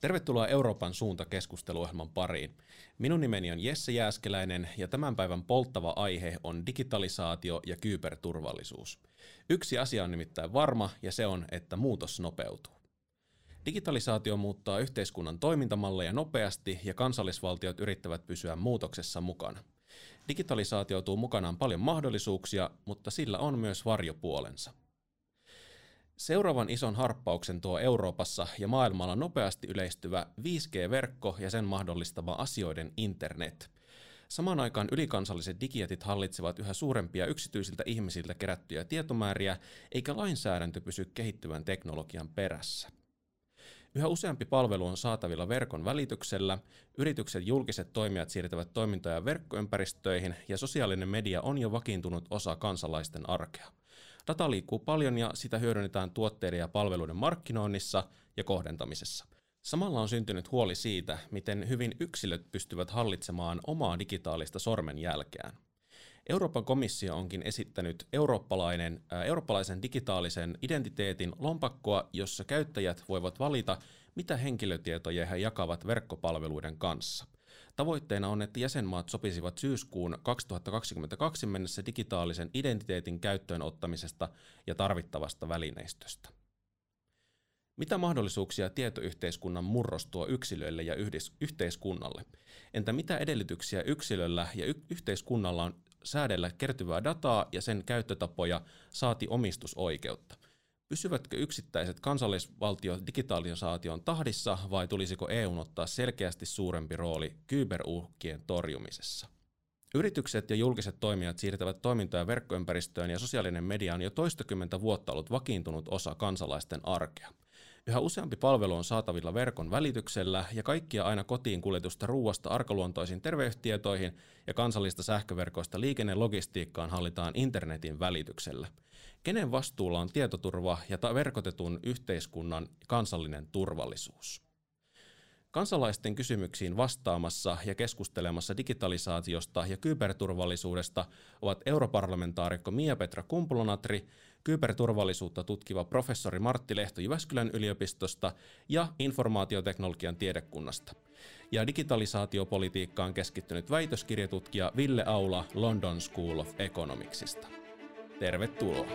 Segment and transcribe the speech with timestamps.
[0.00, 2.56] Tervetuloa Euroopan suunta keskusteluohjelman pariin.
[2.98, 8.98] Minun nimeni on Jesse Jääskeläinen ja tämän päivän polttava aihe on digitalisaatio ja kyberturvallisuus.
[9.50, 12.72] Yksi asia on nimittäin varma ja se on, että muutos nopeutuu.
[13.66, 19.64] Digitalisaatio muuttaa yhteiskunnan toimintamalleja nopeasti ja kansallisvaltiot yrittävät pysyä muutoksessa mukana.
[20.28, 24.72] Digitalisaatio tuo mukanaan paljon mahdollisuuksia, mutta sillä on myös varjopuolensa.
[26.20, 33.70] Seuraavan ison harppauksen tuo Euroopassa ja maailmalla nopeasti yleistyvä 5G-verkko ja sen mahdollistama asioiden internet.
[34.28, 39.56] Samaan aikaan ylikansalliset digijätit hallitsevat yhä suurempia yksityisiltä ihmisiltä kerättyjä tietomääriä,
[39.92, 42.88] eikä lainsäädäntö pysy kehittyvän teknologian perässä.
[43.94, 46.58] Yhä useampi palvelu on saatavilla verkon välityksellä,
[46.98, 53.79] yritykset julkiset toimijat siirtävät toimintoja verkkoympäristöihin ja sosiaalinen media on jo vakiintunut osa kansalaisten arkea.
[54.30, 58.04] Data liikkuu paljon ja sitä hyödynnetään tuotteiden ja palveluiden markkinoinnissa
[58.36, 59.26] ja kohdentamisessa.
[59.62, 65.56] Samalla on syntynyt huoli siitä, miten hyvin yksilöt pystyvät hallitsemaan omaa digitaalista sormenjälkeään.
[66.28, 73.78] Euroopan komissio onkin esittänyt eurooppalainen, äh, eurooppalaisen digitaalisen identiteetin lompakkoa, jossa käyttäjät voivat valita,
[74.14, 77.26] mitä henkilötietoja he jakavat verkkopalveluiden kanssa.
[77.76, 84.28] Tavoitteena on, että jäsenmaat sopisivat syyskuun 2022 mennessä digitaalisen identiteetin käyttöön ottamisesta
[84.66, 86.28] ja tarvittavasta välineistöstä.
[87.76, 90.94] Mitä mahdollisuuksia tietoyhteiskunnan murros tuo yksilöille ja
[91.40, 92.24] yhteiskunnalle?
[92.74, 95.74] Entä mitä edellytyksiä yksilöllä ja y- yhteiskunnalla on
[96.04, 100.36] säädellä kertyvää dataa ja sen käyttötapoja saati omistusoikeutta?
[100.90, 109.28] Pysyvätkö yksittäiset kansallisvaltiot digitalisaation tahdissa vai tulisiko EU ottaa selkeästi suurempi rooli kyberuhkien torjumisessa?
[109.94, 115.30] Yritykset ja julkiset toimijat siirtävät toimintoja verkkoympäristöön ja sosiaalinen media on jo toistakymmentä vuotta ollut
[115.30, 117.28] vakiintunut osa kansalaisten arkea.
[117.86, 124.16] Yhä useampi palvelu on saatavilla verkon välityksellä ja kaikkia aina kotiin kuljetusta ruuasta arkaluontoisiin terveystietoihin
[124.46, 128.68] ja kansallista sähköverkoista liikennelogistiikkaan hallitaan internetin välityksellä.
[129.22, 134.42] Kenen vastuulla on tietoturva ja verkotetun yhteiskunnan kansallinen turvallisuus?
[135.50, 141.04] Kansalaisten kysymyksiin vastaamassa ja keskustelemassa digitalisaatiosta ja kyberturvallisuudesta
[141.42, 144.06] ovat europarlamentaarikko Mia-Petra Kumpulonatri,
[144.44, 148.32] kyberturvallisuutta tutkiva professori Martti Lehto Jyväskylän yliopistosta
[148.68, 150.92] ja informaatioteknologian tiedekunnasta.
[151.52, 157.59] Ja digitalisaatiopolitiikkaan keskittynyt väitöskirjatutkija Ville Aula London School of Economicsista.
[158.20, 158.86] Tervetuloa.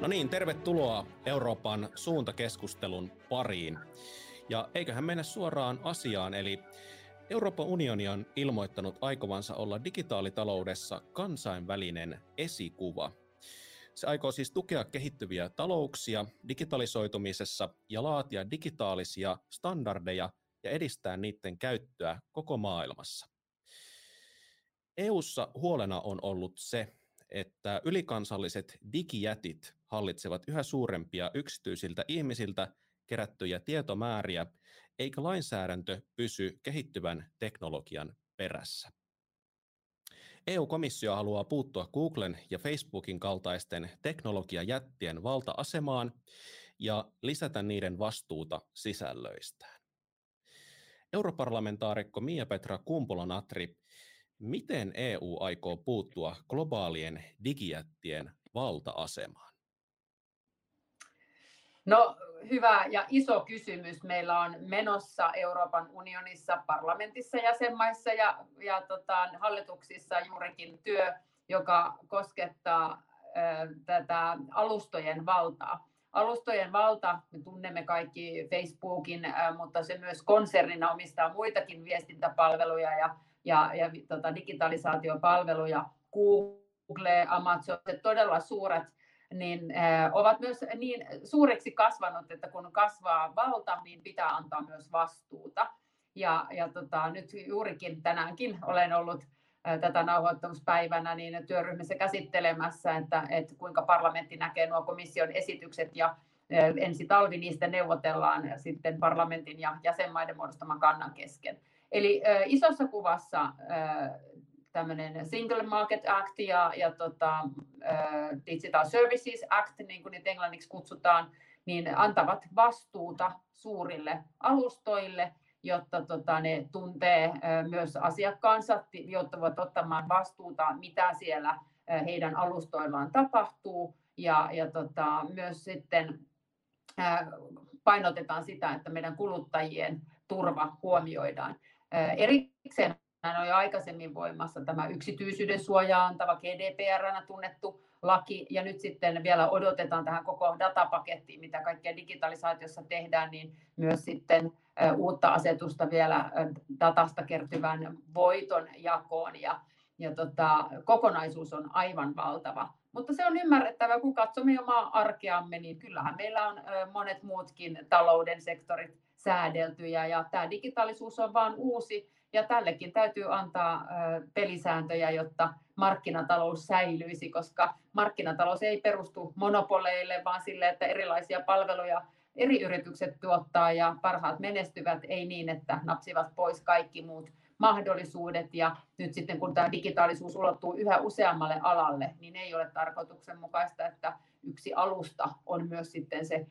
[0.00, 3.78] No niin, tervetuloa Euroopan suuntakeskustelun pariin.
[4.48, 6.60] Ja eiköhän mennä suoraan asiaan, eli
[7.30, 13.12] Euroopan unioni on ilmoittanut aikovansa olla digitaalitaloudessa kansainvälinen esikuva.
[13.94, 20.30] Se aikoo siis tukea kehittyviä talouksia digitalisoitumisessa ja laatia digitaalisia standardeja
[20.62, 23.26] ja edistää niiden käyttöä koko maailmassa.
[24.96, 26.92] EU:ssa huolena on ollut se,
[27.28, 32.68] että ylikansalliset digijätit hallitsevat yhä suurempia yksityisiltä ihmisiltä
[33.08, 34.46] kerättyjä tietomääriä,
[34.98, 38.90] eikä lainsäädäntö pysy kehittyvän teknologian perässä.
[40.46, 46.12] EU-komissio haluaa puuttua Googlen ja Facebookin kaltaisten teknologiajättien valta-asemaan
[46.78, 49.80] ja lisätä niiden vastuuta sisällöistään.
[51.12, 53.76] Europarlamentaarikko Mia-Petra Kumpula-Natri,
[54.38, 59.54] miten EU aikoo puuttua globaalien digijättien valta-asemaan?
[61.84, 62.16] No
[62.50, 70.20] hyvä ja iso kysymys meillä on menossa Euroopan unionissa, parlamentissa, jäsenmaissa ja, ja tota, hallituksissa
[70.20, 71.14] juurikin työ,
[71.48, 73.02] joka koskettaa
[73.36, 75.88] äh, tätä alustojen valtaa.
[76.12, 83.16] Alustojen valta, me tunnemme kaikki Facebookin, äh, mutta se myös konsernina omistaa muitakin viestintäpalveluja ja,
[83.44, 88.97] ja, ja tota, digitalisaatiopalveluja, Google, Amazon, todella suuret
[89.34, 89.60] niin
[90.12, 95.70] ovat myös niin suureksi kasvanut, että kun kasvaa valta, niin pitää antaa myös vastuuta.
[96.14, 99.24] Ja, ja tota, nyt juurikin tänäänkin olen ollut
[99.80, 106.16] tätä nauhoittamispäivänä niin työryhmässä käsittelemässä, että, että kuinka parlamentti näkee nuo komission esitykset ja
[106.76, 111.60] ensi talvi niistä neuvotellaan sitten parlamentin ja jäsenmaiden muodostaman kannan kesken.
[111.92, 113.52] Eli isossa kuvassa
[114.72, 117.48] tämmöinen Single Market Act ja, ja tota,
[118.46, 121.30] Digital Services Act, niin kuin niitä englanniksi kutsutaan,
[121.66, 127.32] niin antavat vastuuta suurille alustoille, jotta tota, ne tuntee
[127.70, 131.58] myös asiakkaansa, joutuvat ottamaan vastuuta, mitä siellä
[132.04, 136.18] heidän alustoillaan tapahtuu, ja, ja tota, myös sitten
[137.84, 141.56] painotetaan sitä, että meidän kuluttajien turva huomioidaan.
[142.16, 149.22] Erikseen on jo aikaisemmin voimassa tämä yksityisyyden suojaa antava GDPR tunnettu laki, ja nyt sitten
[149.22, 154.52] vielä odotetaan tähän koko datapakettiin, mitä kaikkea digitalisaatiossa tehdään, niin myös sitten
[154.96, 156.30] uutta asetusta vielä
[156.80, 159.60] datasta kertyvän voiton jakoon, ja,
[159.98, 162.68] ja tota, kokonaisuus on aivan valtava.
[162.92, 166.60] Mutta se on ymmärrettävä, kun katsomme omaa arkeamme, niin kyllähän meillä on
[166.92, 173.86] monet muutkin talouden sektorit säädeltyjä, ja tämä digitaalisuus on vain uusi, ja tällekin täytyy antaa
[174.34, 182.02] pelisääntöjä, jotta markkinatalous säilyisi, koska markkinatalous ei perustu monopoleille, vaan sille, että erilaisia palveluja
[182.36, 188.54] eri yritykset tuottaa ja parhaat menestyvät, ei niin, että napsivat pois kaikki muut mahdollisuudet.
[188.54, 194.12] Ja nyt sitten kun tämä digitaalisuus ulottuu yhä useammalle alalle, niin ei ole tarkoituksenmukaista, että
[194.42, 196.46] yksi alusta on myös sitten se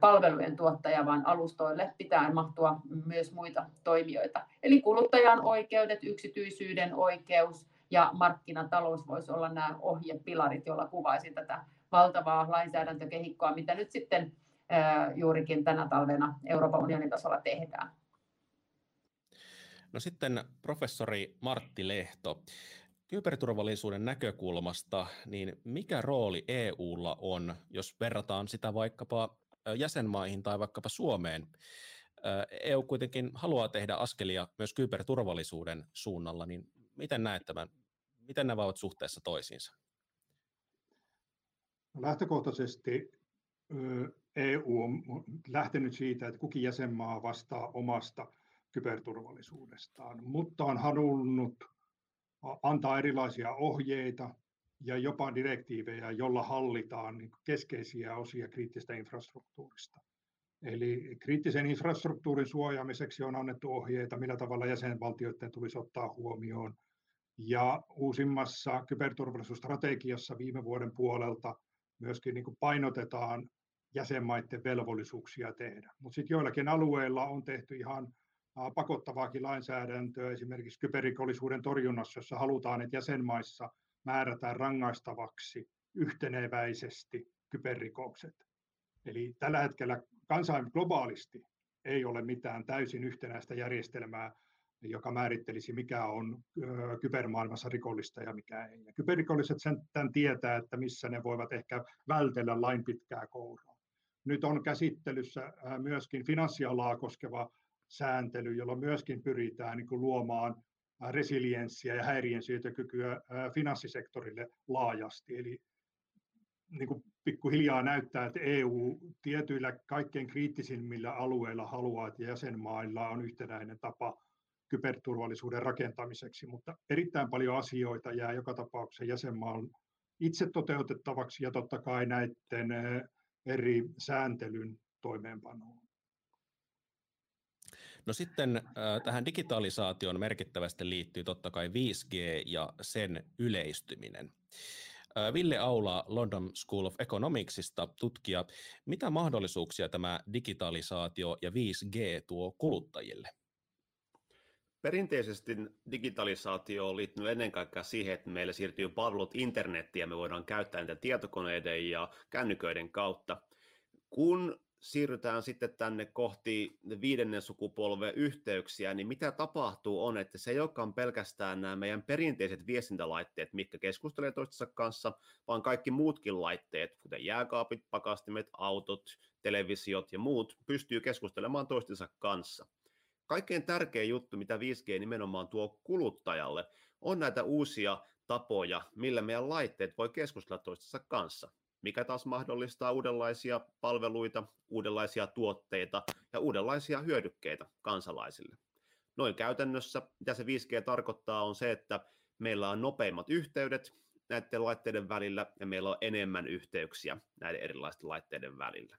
[0.00, 4.40] palvelujen tuottaja, vaan alustoille pitää mahtua myös muita toimijoita.
[4.62, 12.50] Eli kuluttajan oikeudet, yksityisyyden oikeus ja markkinatalous voisi olla nämä ohjepilarit, joilla kuvaisin tätä valtavaa
[12.50, 14.32] lainsäädäntökehikkoa, mitä nyt sitten
[15.14, 17.90] juurikin tänä talvena Euroopan unionin tasolla tehdään.
[19.94, 22.42] No sitten professori Martti Lehto.
[23.08, 29.36] Kyberturvallisuuden näkökulmasta, niin mikä rooli EUlla on, jos verrataan sitä vaikkapa
[29.76, 31.48] jäsenmaihin tai vaikkapa Suomeen?
[32.62, 37.68] EU kuitenkin haluaa tehdä askelia myös kyberturvallisuuden suunnalla, niin miten näet tämän?
[38.18, 39.76] Miten nämä ovat suhteessa toisiinsa?
[41.94, 43.12] No lähtökohtaisesti
[44.36, 45.02] EU on
[45.48, 48.26] lähtenyt siitä, että kukin jäsenmaa vastaa omasta
[48.74, 51.64] kyberturvallisuudestaan, mutta on halunnut
[52.62, 54.34] antaa erilaisia ohjeita
[54.80, 60.00] ja jopa direktiivejä, jolla hallitaan niin keskeisiä osia kriittistä infrastruktuurista.
[60.62, 66.74] Eli kriittisen infrastruktuurin suojaamiseksi on annettu ohjeita, millä tavalla jäsenvaltioiden tulisi ottaa huomioon.
[67.38, 71.54] Ja uusimmassa kyberturvallisuusstrategiassa viime vuoden puolelta
[71.98, 73.50] myöskin niin painotetaan
[73.94, 75.92] jäsenmaiden velvollisuuksia tehdä.
[76.00, 78.14] Mutta sitten joillakin alueilla on tehty ihan
[78.74, 83.70] pakottavaakin lainsäädäntöä esimerkiksi kyberrikollisuuden torjunnassa, jossa halutaan, että jäsenmaissa
[84.04, 88.34] määrätään rangaistavaksi yhteneväisesti kyberrikokset.
[89.06, 91.46] Eli tällä hetkellä kansain globaalisti
[91.84, 94.32] ei ole mitään täysin yhtenäistä järjestelmää,
[94.80, 96.42] joka määrittelisi, mikä on
[97.00, 98.84] kybermaailmassa rikollista ja mikä ei.
[98.84, 103.76] Ja kyberrikolliset sen tämän tietää, että missä ne voivat ehkä vältellä lain pitkää kouraa.
[104.24, 107.50] Nyt on käsittelyssä myöskin finanssialaa koskeva
[107.96, 110.54] sääntely, jolla myöskin pyritään niin kuin luomaan
[111.10, 113.20] resilienssiä ja häiriönsietokykyä
[113.54, 115.36] finanssisektorille laajasti.
[115.36, 115.58] Eli
[116.70, 123.78] niin kuin pikkuhiljaa näyttää, että EU tietyillä kaikkein kriittisimmillä alueilla haluaa, että jäsenmailla on yhtenäinen
[123.78, 124.16] tapa
[124.68, 129.70] kyberturvallisuuden rakentamiseksi, mutta erittäin paljon asioita jää joka tapauksessa jäsenmaan
[130.20, 132.68] itse toteutettavaksi ja totta kai näiden
[133.46, 135.83] eri sääntelyn toimeenpanoon.
[138.06, 138.62] No sitten
[139.04, 144.32] tähän digitalisaatioon merkittävästi liittyy totta kai 5G ja sen yleistyminen.
[145.32, 148.44] Ville Aula London School of Economicsista tutkija,
[148.86, 153.28] mitä mahdollisuuksia tämä digitalisaatio ja 5G tuo kuluttajille?
[154.82, 155.56] Perinteisesti
[155.90, 160.80] digitalisaatio on liittynyt ennen kaikkea siihen, että meillä siirtyy palvelut internettiin ja me voidaan käyttää
[160.80, 163.42] niitä tietokoneiden ja kännyköiden kautta.
[164.10, 170.60] Kun siirrytään sitten tänne kohti viidennen sukupolven yhteyksiä, niin mitä tapahtuu on, että se ei
[170.60, 175.12] olekaan pelkästään nämä meidän perinteiset viestintälaitteet, mitkä keskustelee toistensa kanssa,
[175.48, 179.02] vaan kaikki muutkin laitteet, kuten jääkaapit, pakastimet, autot,
[179.42, 182.66] televisiot ja muut, pystyy keskustelemaan toistensa kanssa.
[183.26, 186.66] Kaikkein tärkein juttu, mitä 5G nimenomaan tuo kuluttajalle,
[187.00, 191.50] on näitä uusia tapoja, millä meidän laitteet voi keskustella toistensa kanssa
[191.84, 198.56] mikä taas mahdollistaa uudenlaisia palveluita, uudenlaisia tuotteita ja uudenlaisia hyödykkeitä kansalaisille.
[199.16, 202.00] Noin käytännössä, mitä se 5G tarkoittaa, on se, että
[202.38, 203.92] meillä on nopeimmat yhteydet
[204.28, 208.96] näiden laitteiden välillä ja meillä on enemmän yhteyksiä näiden erilaisten laitteiden välillä.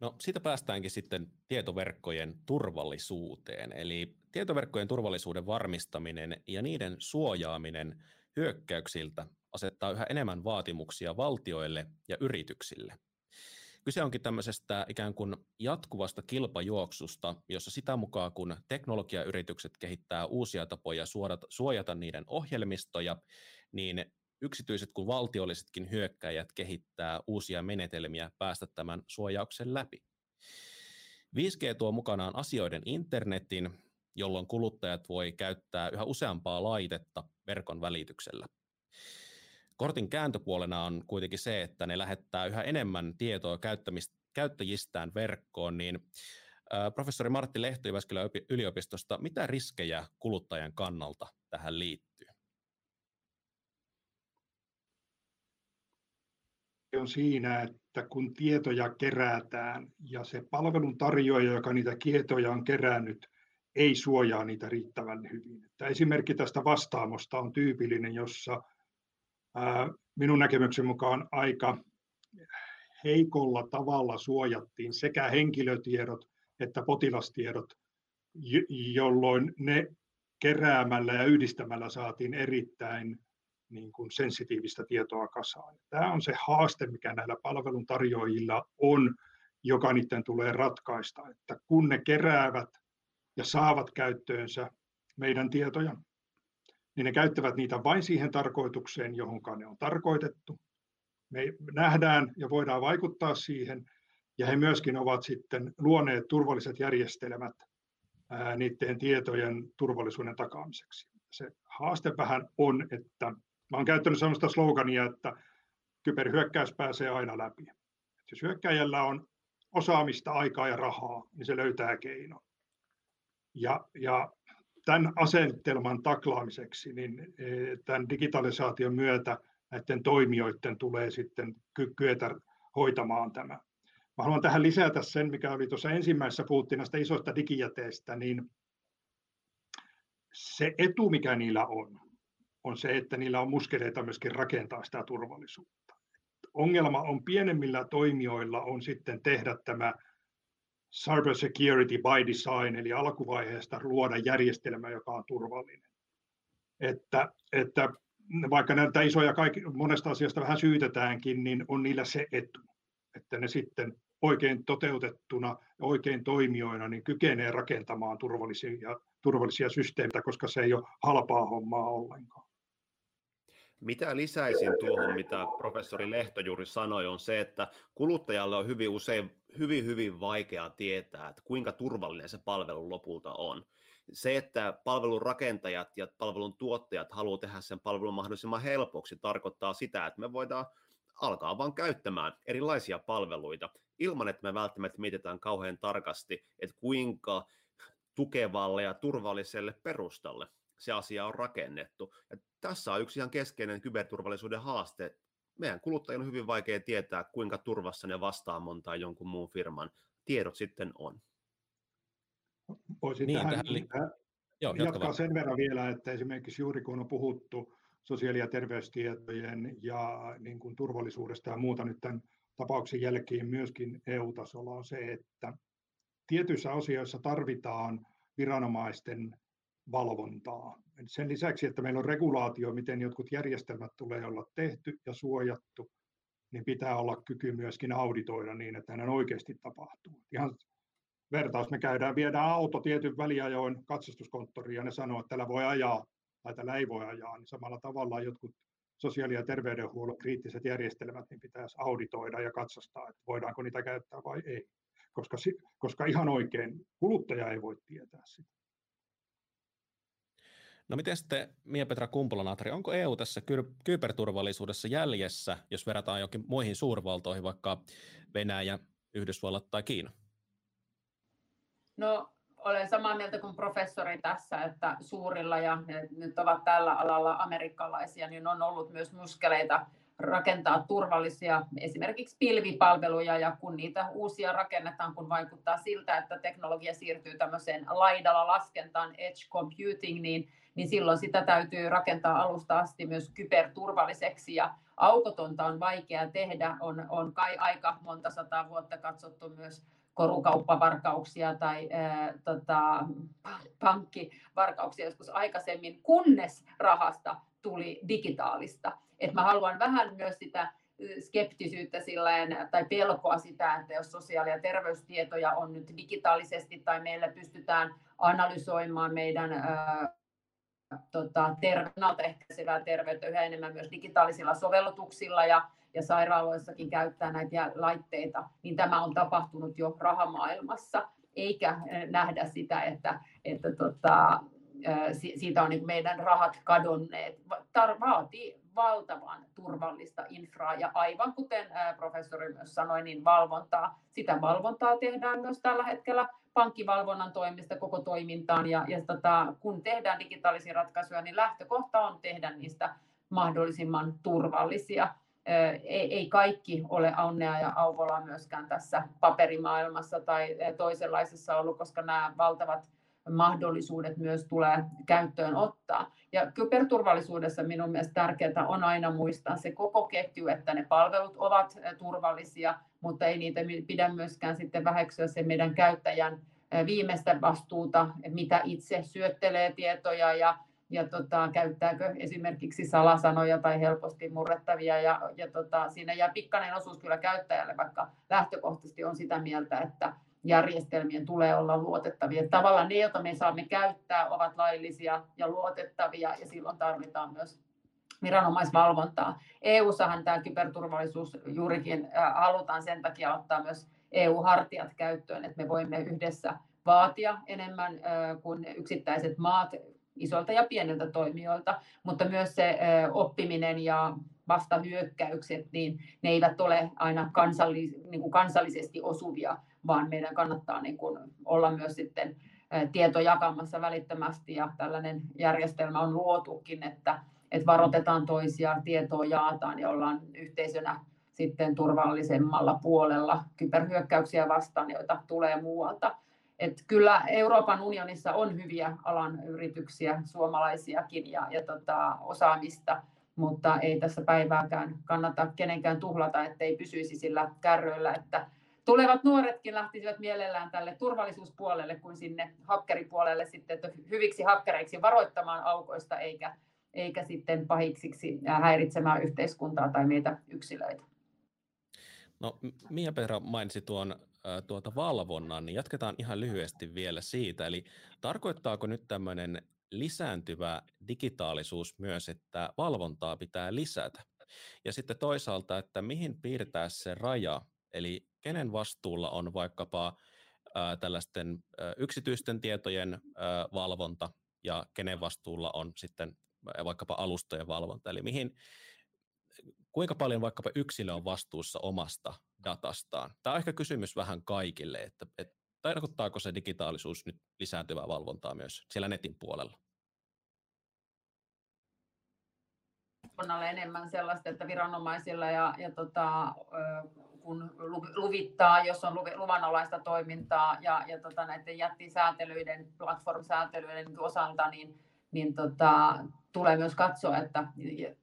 [0.00, 3.72] No siitä päästäänkin sitten tietoverkkojen turvallisuuteen.
[3.72, 8.02] Eli tietoverkkojen turvallisuuden varmistaminen ja niiden suojaaminen
[8.36, 12.98] hyökkäyksiltä asettaa yhä enemmän vaatimuksia valtioille ja yrityksille.
[13.84, 21.04] Kyse onkin tämmöisestä ikään kuin jatkuvasta kilpajuoksusta, jossa sitä mukaan kun teknologiayritykset kehittää uusia tapoja
[21.48, 23.16] suojata niiden ohjelmistoja,
[23.72, 24.12] niin
[24.42, 30.02] yksityiset kuin valtiollisetkin hyökkäjät kehittää uusia menetelmiä päästä tämän suojauksen läpi.
[31.36, 33.85] 5G tuo mukanaan asioiden internetin,
[34.16, 38.46] jolloin kuluttajat voi käyttää yhä useampaa laitetta verkon välityksellä.
[39.76, 43.58] Kortin kääntöpuolena on kuitenkin se, että ne lähettää yhä enemmän tietoa
[44.34, 45.98] käyttäjistään verkkoon, niin
[46.94, 52.06] professori Martti Lehto Jyväskylän yliopistosta, mitä riskejä kuluttajan kannalta tähän liittyy?
[57.00, 63.30] on siinä, että kun tietoja kerätään ja se palvelun tarjoaja, joka niitä tietoja on kerännyt,
[63.76, 65.64] ei suojaa niitä riittävän hyvin.
[65.64, 68.62] Että esimerkki tästä vastaamosta on tyypillinen, jossa
[70.16, 71.78] minun näkemyksen mukaan aika
[73.04, 76.28] heikolla tavalla suojattiin sekä henkilötiedot
[76.60, 77.74] että potilastiedot,
[78.94, 79.86] jolloin ne
[80.38, 83.18] keräämällä ja yhdistämällä saatiin erittäin
[83.68, 85.76] niin kuin sensitiivistä tietoa kasaan.
[85.90, 89.14] Tämä on se haaste, mikä näillä palveluntarjoajilla on,
[89.62, 92.68] joka niiden tulee ratkaista, että kun ne keräävät
[93.36, 94.70] ja saavat käyttöönsä
[95.16, 95.96] meidän tietoja,
[96.96, 100.60] niin ne käyttävät niitä vain siihen tarkoitukseen, johon ne on tarkoitettu.
[101.30, 103.84] Me nähdään ja voidaan vaikuttaa siihen,
[104.38, 107.52] ja he myöskin ovat sitten luoneet turvalliset järjestelmät
[108.56, 111.08] niiden tietojen turvallisuuden takaamiseksi.
[111.30, 113.26] Se haaste vähän on, että
[113.70, 115.32] mä olen käyttänyt sellaista slogania, että
[116.02, 117.66] kyberhyökkäys pääsee aina läpi.
[118.30, 119.28] Jos hyökkäjällä on
[119.72, 122.45] osaamista, aikaa ja rahaa, niin se löytää keinon.
[123.56, 124.32] Ja, ja
[124.84, 129.38] tämän asetelman taklaamiseksi, niin e, tämän digitalisaation myötä
[129.70, 131.54] näiden toimijoiden tulee sitten
[131.96, 132.34] kyetä
[132.76, 133.54] hoitamaan tämä.
[134.18, 138.50] Mä haluan tähän lisätä sen, mikä oli tuossa ensimmäisessä, puhuttiin näistä isoista digijäteistä, niin
[140.34, 142.00] se etu, mikä niillä on,
[142.64, 145.94] on se, että niillä on muskeleita myöskin rakentaa sitä turvallisuutta.
[146.54, 149.94] Ongelma on pienemmillä toimijoilla on sitten tehdä tämä
[150.96, 155.90] cyber security by design, eli alkuvaiheesta luoda järjestelmä, joka on turvallinen.
[156.80, 157.88] Että, että
[158.50, 162.60] vaikka näitä isoja kaikki, monesta asiasta vähän syytetäänkin, niin on niillä se etu,
[163.16, 170.48] että ne sitten oikein toteutettuna ja oikein toimijoina niin kykenee rakentamaan turvallisia, turvallisia systeemeitä, koska
[170.48, 172.46] se ei ole halpaa hommaa ollenkaan.
[173.80, 179.30] Mitä lisäisin tuohon, mitä professori Lehto juuri sanoi, on se, että kuluttajalle on hyvin usein
[179.58, 183.66] hyvin, hyvin vaikea tietää, että kuinka turvallinen se palvelu lopulta on.
[184.12, 190.06] Se, että palvelun rakentajat ja palvelun tuottajat haluavat tehdä sen palvelun mahdollisimman helpoksi, tarkoittaa sitä,
[190.06, 190.66] että me voidaan
[191.22, 197.46] alkaa vaan käyttämään erilaisia palveluita ilman, että me välttämättä mietitään kauhean tarkasti, että kuinka
[198.14, 200.46] tukevalle ja turvalliselle perustalle
[200.78, 202.14] se asia on rakennettu.
[202.30, 205.16] Ja tässä on yksi ihan keskeinen kyberturvallisuuden haaste.
[205.58, 209.90] Meidän kuluttajien on hyvin vaikea tietää, kuinka turvassa ne vastaamon tai jonkun muun firman
[210.24, 211.20] tiedot sitten on.
[213.02, 214.10] Voisin niin, tähän, tähän tähän
[214.60, 220.36] Joo, jatkaa sen verran vielä, että esimerkiksi juuri kun on puhuttu sosiaali- ja terveystietojen ja
[220.38, 222.22] niin kuin turvallisuudesta ja muuta nyt tämän
[222.56, 225.52] tapauksen jälkeen myöskin EU-tasolla on se, että
[226.26, 228.06] tietyissä asioissa tarvitaan
[228.38, 229.36] viranomaisten
[229.92, 230.78] valvontaa.
[231.06, 235.90] Sen lisäksi, että meillä on regulaatio, miten jotkut järjestelmät tulee olla tehty ja suojattu,
[236.50, 240.22] niin pitää olla kyky myöskin auditoida niin, että näin oikeasti tapahtuu.
[240.32, 240.56] Ihan
[241.32, 246.04] vertaus, me käydään, viedään auto tietyn väliajoin katsastuskonttoriin ja ne sanoo, että tällä voi ajaa
[246.42, 248.54] tai tällä ei voi ajaa, niin samalla tavalla jotkut
[248.98, 254.42] sosiaali- ja terveydenhuollon kriittiset järjestelmät niin pitäisi auditoida ja katsastaa, että voidaanko niitä käyttää vai
[254.46, 254.64] ei.
[255.12, 255.36] Koska,
[255.78, 258.50] koska ihan oikein kuluttaja ei voi tietää sitä.
[260.88, 263.40] No miten sitten Mia-Petra Kumpula-Natri, onko EU tässä
[263.84, 267.80] kyberturvallisuudessa jäljessä, jos verrataan jokin muihin suurvaltoihin, vaikka
[268.34, 268.78] Venäjä,
[269.14, 270.12] Yhdysvallat tai Kiina?
[271.96, 277.36] No olen samaa mieltä kuin professori tässä, että suurilla ja ne nyt ovat tällä alalla
[277.38, 279.86] amerikkalaisia, niin on ollut myös muskeleita
[280.18, 287.38] rakentaa turvallisia esimerkiksi pilvipalveluja ja kun niitä uusia rakennetaan, kun vaikuttaa siltä, että teknologia siirtyy
[287.38, 294.54] tämmöiseen laidalla laskentaan, edge computing, niin, niin silloin sitä täytyy rakentaa alusta asti myös kyberturvalliseksi
[294.54, 301.54] ja aukotonta on vaikea tehdä, on, on kai aika monta sataa vuotta katsottu myös korukauppavarkauksia
[301.54, 303.04] tai ää, tota,
[303.78, 308.92] pankkivarkauksia joskus aikaisemmin, kunnes rahasta tuli digitaalista.
[309.18, 310.72] Et mä haluan vähän myös sitä
[311.20, 317.28] skeptisyyttä silleen, tai pelkoa sitä, että jos sosiaali- ja terveystietoja on nyt digitaalisesti tai meillä
[317.28, 319.50] pystytään analysoimaan meidän
[321.12, 328.44] tota, ter- ennaltaehkäisevää terveyttä yhä enemmän myös digitaalisilla sovellutuksilla ja, ja sairaaloissakin käyttää näitä laitteita,
[328.62, 331.78] niin tämä on tapahtunut jo rahamaailmassa, eikä
[332.10, 334.40] nähdä sitä, että, että tota,
[335.34, 337.40] siitä on niin meidän rahat kadonneet.
[337.52, 341.66] Tar- vaatii valtavan turvallista infraa ja aivan kuten
[341.96, 343.98] professori myös sanoi, niin valvontaa.
[344.12, 350.18] Sitä valvontaa tehdään myös tällä hetkellä pankkivalvonnan toimista koko toimintaan ja, ja tota, kun tehdään
[350.18, 352.94] digitaalisia ratkaisuja, niin lähtökohta on tehdä niistä
[353.30, 355.08] mahdollisimman turvallisia.
[355.84, 362.95] Ei, kaikki ole onnea ja auvolaa myöskään tässä paperimaailmassa tai toisenlaisessa ollut, koska nämä valtavat
[363.30, 366.14] mahdollisuudet myös tulee käyttöön ottaa.
[366.32, 371.78] Ja kyberturvallisuudessa minun mielestä tärkeää on aina muistaa se koko ketju, että ne palvelut ovat
[371.98, 376.40] turvallisia, mutta ei niitä pidä myöskään sitten väheksyä se meidän käyttäjän
[376.86, 380.58] viimeistä vastuuta, mitä itse syöttelee tietoja ja,
[380.90, 385.00] ja tota, käyttääkö esimerkiksi salasanoja tai helposti murrettavia.
[385.00, 390.12] Ja, ja tota, siinä jää pikkainen osuus kyllä käyttäjälle, vaikka lähtökohtaisesti on sitä mieltä, että
[390.48, 392.48] järjestelmien tulee olla luotettavia.
[392.50, 397.60] Tavallaan ne, joita me saamme käyttää, ovat laillisia ja luotettavia ja silloin tarvitaan myös
[398.22, 399.40] viranomaisvalvontaa.
[399.62, 406.54] EU-sahan tämä kyberturvallisuus juurikin halutaan sen takia ottaa myös EU-hartiat käyttöön, että me voimme yhdessä
[406.86, 408.00] vaatia enemmän
[408.42, 409.70] kuin yksittäiset maat
[410.16, 412.78] isolta ja pieniltä toimijoilta, mutta myös se
[413.12, 414.16] oppiminen ja
[414.48, 420.96] vastahyökkäykset, niin ne eivät ole aina kansallis, niin kuin kansallisesti osuvia, vaan meidän kannattaa niin
[420.96, 422.36] kuin olla myös sitten
[422.92, 427.20] tieto jakamassa välittömästi ja tällainen järjestelmä on luotukin, että,
[427.52, 431.00] että varoitetaan toisia, tietoa jaataan ja ollaan yhteisönä
[431.34, 436.16] sitten turvallisemmalla puolella kyberhyökkäyksiä vastaan, joita tulee muualta.
[436.58, 443.02] Et kyllä Euroopan unionissa on hyviä alan yrityksiä, suomalaisiakin ja, ja tota, osaamista,
[443.36, 448.46] mutta ei tässä päivääkään kannata kenenkään tuhlata, ettei pysyisi sillä kärryillä, että
[448.86, 456.18] tulevat nuoretkin lähtisivät mielellään tälle turvallisuuspuolelle kuin sinne hakkeripuolelle sitten, että hyviksi hakkereiksi varoittamaan aukoista
[456.18, 456.56] eikä,
[456.94, 461.02] eikä sitten pahiksiksi häiritsemään yhteiskuntaa tai meitä yksilöitä.
[462.40, 462.58] No
[462.90, 464.16] Mia Petra mainitsi tuon
[464.66, 467.66] tuota valvonnan, niin jatketaan ihan lyhyesti vielä siitä.
[467.66, 467.84] Eli
[468.20, 474.22] tarkoittaako nyt tämmöinen lisääntyvä digitaalisuus myös, että valvontaa pitää lisätä?
[474.84, 477.62] Ja sitten toisaalta, että mihin piirtää se raja,
[477.96, 480.16] eli kenen vastuulla on vaikkapa
[480.74, 484.30] ää, tällaisten ää, yksityisten tietojen ää, valvonta
[484.64, 486.36] ja kenen vastuulla on sitten
[486.84, 488.56] vaikkapa alustojen valvonta, eli mihin,
[489.92, 493.30] kuinka paljon vaikkapa yksilö on vastuussa omasta datastaan.
[493.42, 498.82] Tämä on ehkä kysymys vähän kaikille, että, että tarkoittaako se digitaalisuus nyt lisääntyvää valvontaa myös
[498.90, 499.78] siellä netin puolella?
[503.36, 506.54] valvonnalle enemmän sellaista, että viranomaisilla ja, ja tota,
[507.46, 507.70] kun
[508.16, 514.98] luvittaa, jos on luvanalaista toimintaa ja, ja tota, näiden jättisäätelyiden, platform-säätelyiden osalta, niin,
[515.30, 516.18] niin tota,
[516.52, 517.66] tulee myös katsoa, että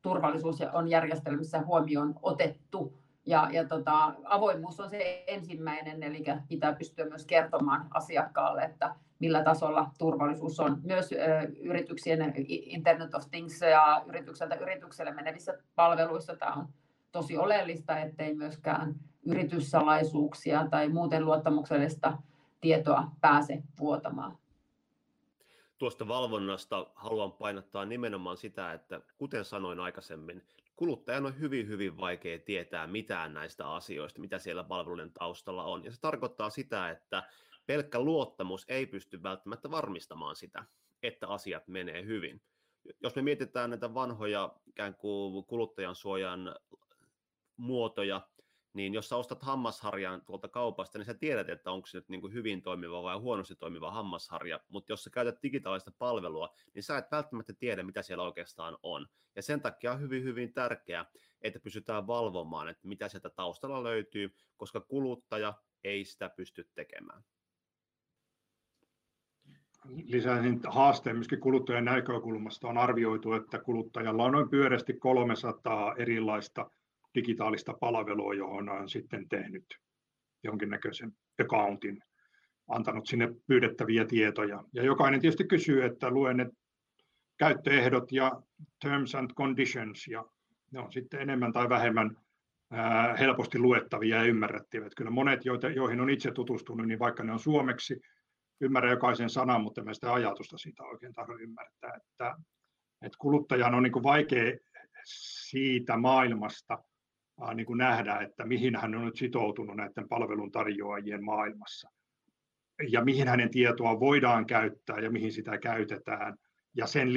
[0.02, 2.98] turvallisuus on järjestelmissä huomioon otettu.
[3.26, 9.44] Ja, ja tota, avoimuus on se ensimmäinen, eli pitää pystyä myös kertomaan asiakkaalle, että millä
[9.44, 10.82] tasolla turvallisuus on.
[10.84, 11.18] Myös ö,
[11.62, 16.68] yrityksien Internet of Things ja yritykseltä yritykselle menevissä palveluissa tämä on
[17.12, 22.18] tosi oleellista, ettei myöskään yrityssalaisuuksia tai muuten luottamuksellista
[22.62, 24.38] tietoa pääse vuotamaan.
[25.78, 30.44] Tuosta valvonnasta haluan painottaa nimenomaan sitä, että kuten sanoin aikaisemmin,
[30.76, 35.86] kuluttajan on hyvin, hyvin vaikea tietää mitään näistä asioista, mitä siellä palveluiden taustalla on.
[35.86, 37.24] Ja se tarkoittaa sitä, että
[37.66, 40.66] pelkkä luottamus ei pysty välttämättä varmistamaan sitä,
[41.04, 42.42] että asiat menee hyvin.
[43.02, 46.56] Jos me mietitään näitä vanhoja ikään kuin kuluttajan suojan
[47.58, 48.22] muotoja,
[48.74, 52.22] niin jos sä ostat hammasharjan tuolta kaupasta, niin sä tiedät, että onko se nyt niin
[52.22, 56.98] kuin hyvin toimiva vai huonosti toimiva hammasharja, mutta jos sä käytät digitaalista palvelua, niin sä
[56.98, 59.08] et välttämättä tiedä, mitä siellä oikeastaan on.
[59.36, 61.06] Ja sen takia on hyvin, hyvin tärkeää,
[61.42, 67.24] että pysytään valvomaan, että mitä sieltä taustalla löytyy, koska kuluttaja ei sitä pysty tekemään.
[69.86, 72.68] Lisäisin haasteen myöskin kuluttajan näkökulmasta.
[72.68, 76.72] On arvioitu, että kuluttajalla on noin pyöreästi 300 erilaista
[77.16, 79.66] digitaalista palvelua, johon on sitten tehnyt
[80.44, 82.04] jonkinnäköisen accountin,
[82.68, 84.64] antanut sinne pyydettäviä tietoja.
[84.74, 86.50] Ja jokainen tietysti kysyy, että luen ne
[87.38, 88.42] käyttöehdot ja
[88.82, 90.26] terms and conditions, ja
[90.72, 92.18] ne on sitten enemmän tai vähemmän
[93.20, 94.90] helposti luettavia ja ymmärrettäviä.
[94.98, 95.46] Kyllä monet,
[95.76, 98.02] joihin on itse tutustunut, niin vaikka ne on suomeksi,
[98.62, 101.92] ymmärrä jokaisen sanan, mutta en sitä ajatusta siitä oikein tahdo ymmärtää.
[101.96, 102.36] Että,
[103.02, 104.58] että kuluttajan on niin vaikea
[105.06, 106.84] siitä maailmasta
[107.54, 111.90] niin kuin nähdä, että mihin hän on nyt sitoutunut näiden palveluntarjoajien maailmassa
[112.90, 116.38] ja mihin hänen tietoa voidaan käyttää ja mihin sitä käytetään.
[116.76, 117.08] Ja sen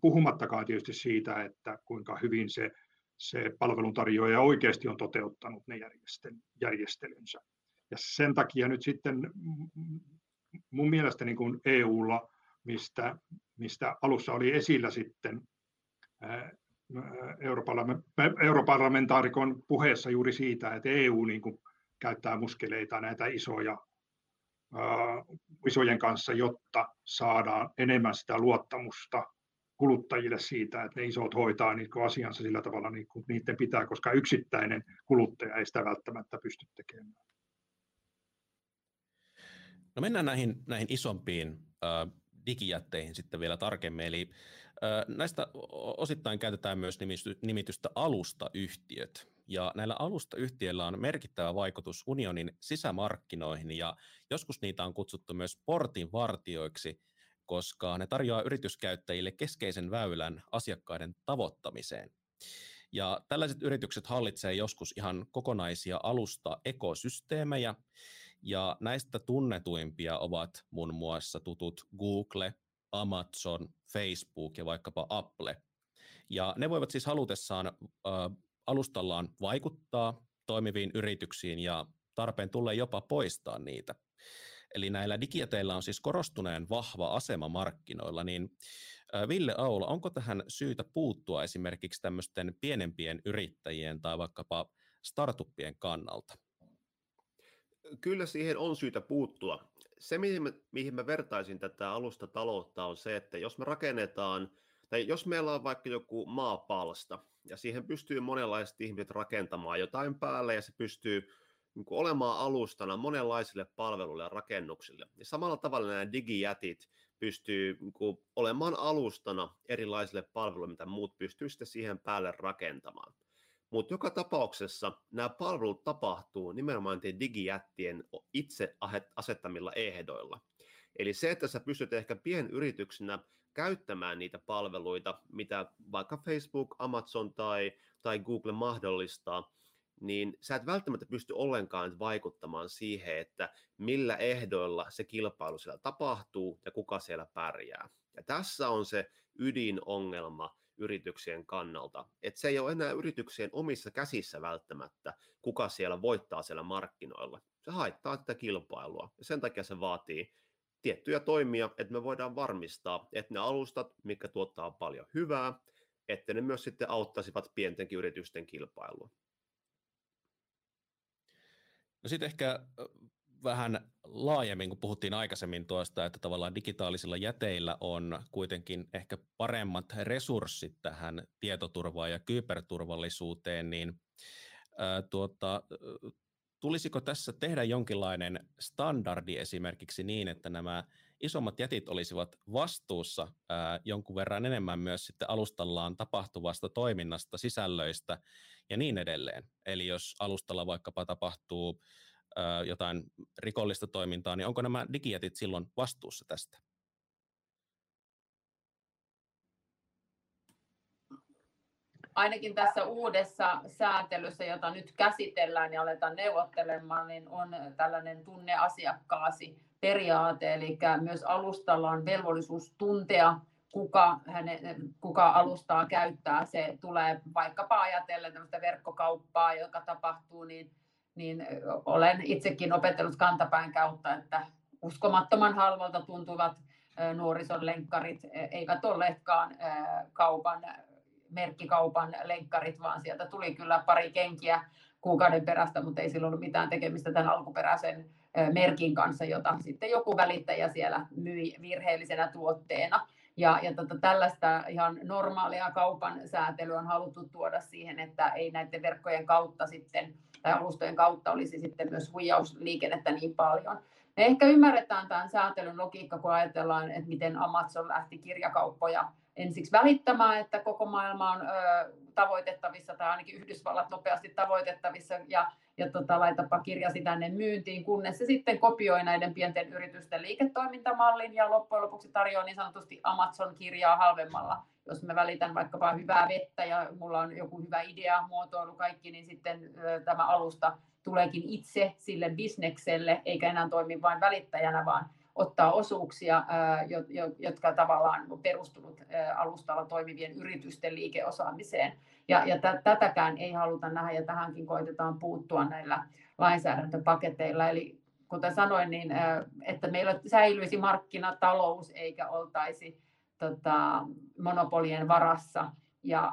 [0.00, 2.70] puhumattakaan tietysti siitä, että kuinka hyvin se,
[3.18, 5.80] se palveluntarjoaja oikeasti on toteuttanut ne
[6.60, 7.40] järjestelynsä.
[7.90, 9.30] Ja sen takia nyt sitten
[10.70, 12.30] mun mielestä niin kuin EUlla,
[12.64, 13.16] mistä,
[13.58, 15.40] mistä alussa oli esillä sitten
[18.40, 21.58] europarlamentaarikon puheessa juuri siitä, että EU niin kuin
[22.00, 23.78] käyttää muskeleita näitä isoja,
[25.66, 29.26] isojen kanssa, jotta saadaan enemmän sitä luottamusta
[29.76, 33.86] kuluttajille siitä, että ne isot hoitaa niin kuin asiansa sillä tavalla niin kuin niiden pitää,
[33.86, 37.24] koska yksittäinen kuluttaja ei sitä välttämättä pysty tekemään.
[39.96, 42.12] No mennään näihin, näihin isompiin äh,
[42.46, 44.06] digijätteihin sitten vielä tarkemmin.
[44.06, 44.30] Eli
[45.08, 45.46] näistä
[45.96, 46.98] osittain käytetään myös
[47.42, 49.34] nimitystä alustayhtiöt.
[49.46, 53.96] Ja näillä alustayhtiöillä on merkittävä vaikutus unionin sisämarkkinoihin ja
[54.30, 57.00] joskus niitä on kutsuttu myös portin vartioiksi,
[57.46, 62.10] koska ne tarjoaa yrityskäyttäjille keskeisen väylän asiakkaiden tavoittamiseen.
[62.92, 67.74] Ja tällaiset yritykset hallitsevat joskus ihan kokonaisia alusta-ekosysteemejä,
[68.42, 72.54] ja näistä tunnetuimpia ovat muun muassa tutut Google,
[73.00, 75.56] Amazon, Facebook ja vaikkapa Apple.
[76.30, 77.72] Ja ne voivat siis halutessaan äh,
[78.66, 83.94] alustallaan vaikuttaa toimiviin yrityksiin ja tarpeen tulee jopa poistaa niitä.
[84.74, 88.50] Eli näillä digieteillä on siis korostuneen vahva asema markkinoilla, niin
[89.28, 94.66] Ville Aula, onko tähän syytä puuttua esimerkiksi tämmöisten pienempien yrittäjien tai vaikkapa
[95.02, 96.34] startuppien kannalta?
[98.00, 99.73] kyllä siihen on syytä puuttua.
[100.04, 104.50] Se, mihin mä, mihin mä vertaisin tätä alusta taloutta on se, että jos me rakennetaan,
[104.88, 110.54] tai jos meillä on vaikka joku maapalsta, ja siihen pystyy monenlaiset ihmiset rakentamaan jotain päälle,
[110.54, 111.28] ja se pystyy
[111.74, 115.06] niin kuin olemaan alustana monenlaisille palveluille ja rakennuksille.
[115.16, 116.88] Ja samalla tavalla nämä digijätit
[117.18, 123.14] pystyy niin kuin olemaan alustana erilaisille palveluille, mitä muut pystyy sitten siihen päälle rakentamaan.
[123.74, 128.76] Mutta joka tapauksessa nämä palvelut tapahtuu nimenomaan digijättien itse
[129.16, 130.40] asettamilla ehdoilla.
[130.98, 133.18] Eli se, että sä pystyt ehkä pienyrityksenä
[133.54, 139.54] käyttämään niitä palveluita, mitä vaikka Facebook, Amazon tai, tai Google mahdollistaa,
[140.00, 146.60] niin sä et välttämättä pysty ollenkaan vaikuttamaan siihen, että millä ehdoilla se kilpailu siellä tapahtuu
[146.64, 147.88] ja kuka siellä pärjää.
[148.16, 152.08] Ja tässä on se ydinongelma, yrityksien kannalta.
[152.22, 157.40] Että se ei ole enää yrityksien omissa käsissä välttämättä, kuka siellä voittaa siellä markkinoilla.
[157.60, 160.34] Se haittaa tätä kilpailua ja sen takia se vaatii
[160.82, 165.60] tiettyjä toimia, että me voidaan varmistaa, että ne alustat, mikä tuottaa paljon hyvää,
[166.08, 169.10] että ne myös sitten auttaisivat pientenkin yritysten kilpailua.
[172.02, 172.66] No sitten ehkä
[173.44, 180.76] vähän laajemmin, kun puhuttiin aikaisemmin tuosta, että tavallaan digitaalisilla jäteillä on kuitenkin ehkä paremmat resurssit
[180.82, 184.00] tähän tietoturvaan ja kyberturvallisuuteen, niin
[184.78, 185.62] ää, tuota,
[186.60, 190.84] tulisiko tässä tehdä jonkinlainen standardi esimerkiksi niin, että nämä
[191.22, 198.18] isommat jätit olisivat vastuussa ää, jonkun verran enemmän myös sitten alustallaan tapahtuvasta toiminnasta, sisällöistä
[198.70, 199.44] ja niin edelleen.
[199.66, 201.80] Eli jos alustalla vaikkapa tapahtuu
[202.66, 203.04] jotain
[203.38, 206.58] rikollista toimintaa, niin onko nämä digijätit silloin vastuussa tästä?
[212.14, 219.58] ainakin tässä uudessa säätelyssä, jota nyt käsitellään ja aletaan neuvottelemaan, niin on tällainen tunne asiakkaasi
[219.80, 223.40] periaate, eli myös alustalla on velvollisuus tuntea,
[223.72, 226.44] kuka, häne, kuka alustaa käyttää.
[226.44, 230.70] Se tulee vaikkapa ajatellen tämmöistä verkkokauppaa, joka tapahtuu, niin
[231.14, 231.46] niin
[231.84, 234.46] olen itsekin opetellut kantapään kautta, että
[234.82, 236.56] uskomattoman halvalta tuntuvat
[237.14, 239.56] nuorison lenkkarit e, eivät olleetkaan
[240.12, 240.62] kaupan,
[241.30, 244.64] merkkikaupan lenkkarit, vaan sieltä tuli kyllä pari kenkiä
[245.00, 248.10] kuukauden perästä, mutta ei sillä ollut mitään tekemistä tämän alkuperäisen
[248.52, 253.06] merkin kanssa, jota sitten joku välittäjä siellä myi virheellisenä tuotteena.
[253.36, 258.82] Ja, ja tota, tällaista ihan normaalia kaupan säätelyä on haluttu tuoda siihen, että ei näiden
[258.82, 263.78] verkkojen kautta sitten tai alustojen kautta olisi sitten myös huijausliikennettä niin paljon.
[264.16, 270.40] Me ehkä ymmärretään tämän säätelyn logiikka, kun ajatellaan, että miten Amazon lähti kirjakauppoja ensiksi välittämään,
[270.40, 271.40] että koko maailma on
[272.14, 278.26] tavoitettavissa tai ainakin Yhdysvallat nopeasti tavoitettavissa ja, ja tota, laitapa kirjasi tänne myyntiin, kunnes se
[278.26, 284.62] sitten kopioi näiden pienten yritysten liiketoimintamallin ja loppujen lopuksi tarjoaa niin sanotusti Amazon-kirjaa halvemmalla.
[284.86, 289.26] Jos mä välitän vaikkapa hyvää vettä ja mulla on joku hyvä idea, muotoilu, kaikki, niin
[289.26, 289.70] sitten
[290.04, 296.44] tämä alusta tuleekin itse sille bisnekselle, eikä enää toimi vain välittäjänä, vaan ottaa osuuksia,
[297.38, 299.00] jotka tavallaan on perustunut
[299.36, 301.92] alustalla toimivien yritysten liikeosaamiseen.
[302.28, 306.04] Ja, ja tätäkään ei haluta nähdä ja tähänkin koitetaan puuttua näillä
[306.38, 307.68] lainsäädäntöpaketeilla.
[307.68, 309.12] Eli kuten sanoin, niin
[309.62, 313.00] että meillä säilyisi markkinatalous eikä oltaisi
[313.38, 314.02] tota,
[314.38, 315.70] monopolien varassa.
[316.02, 316.32] Ja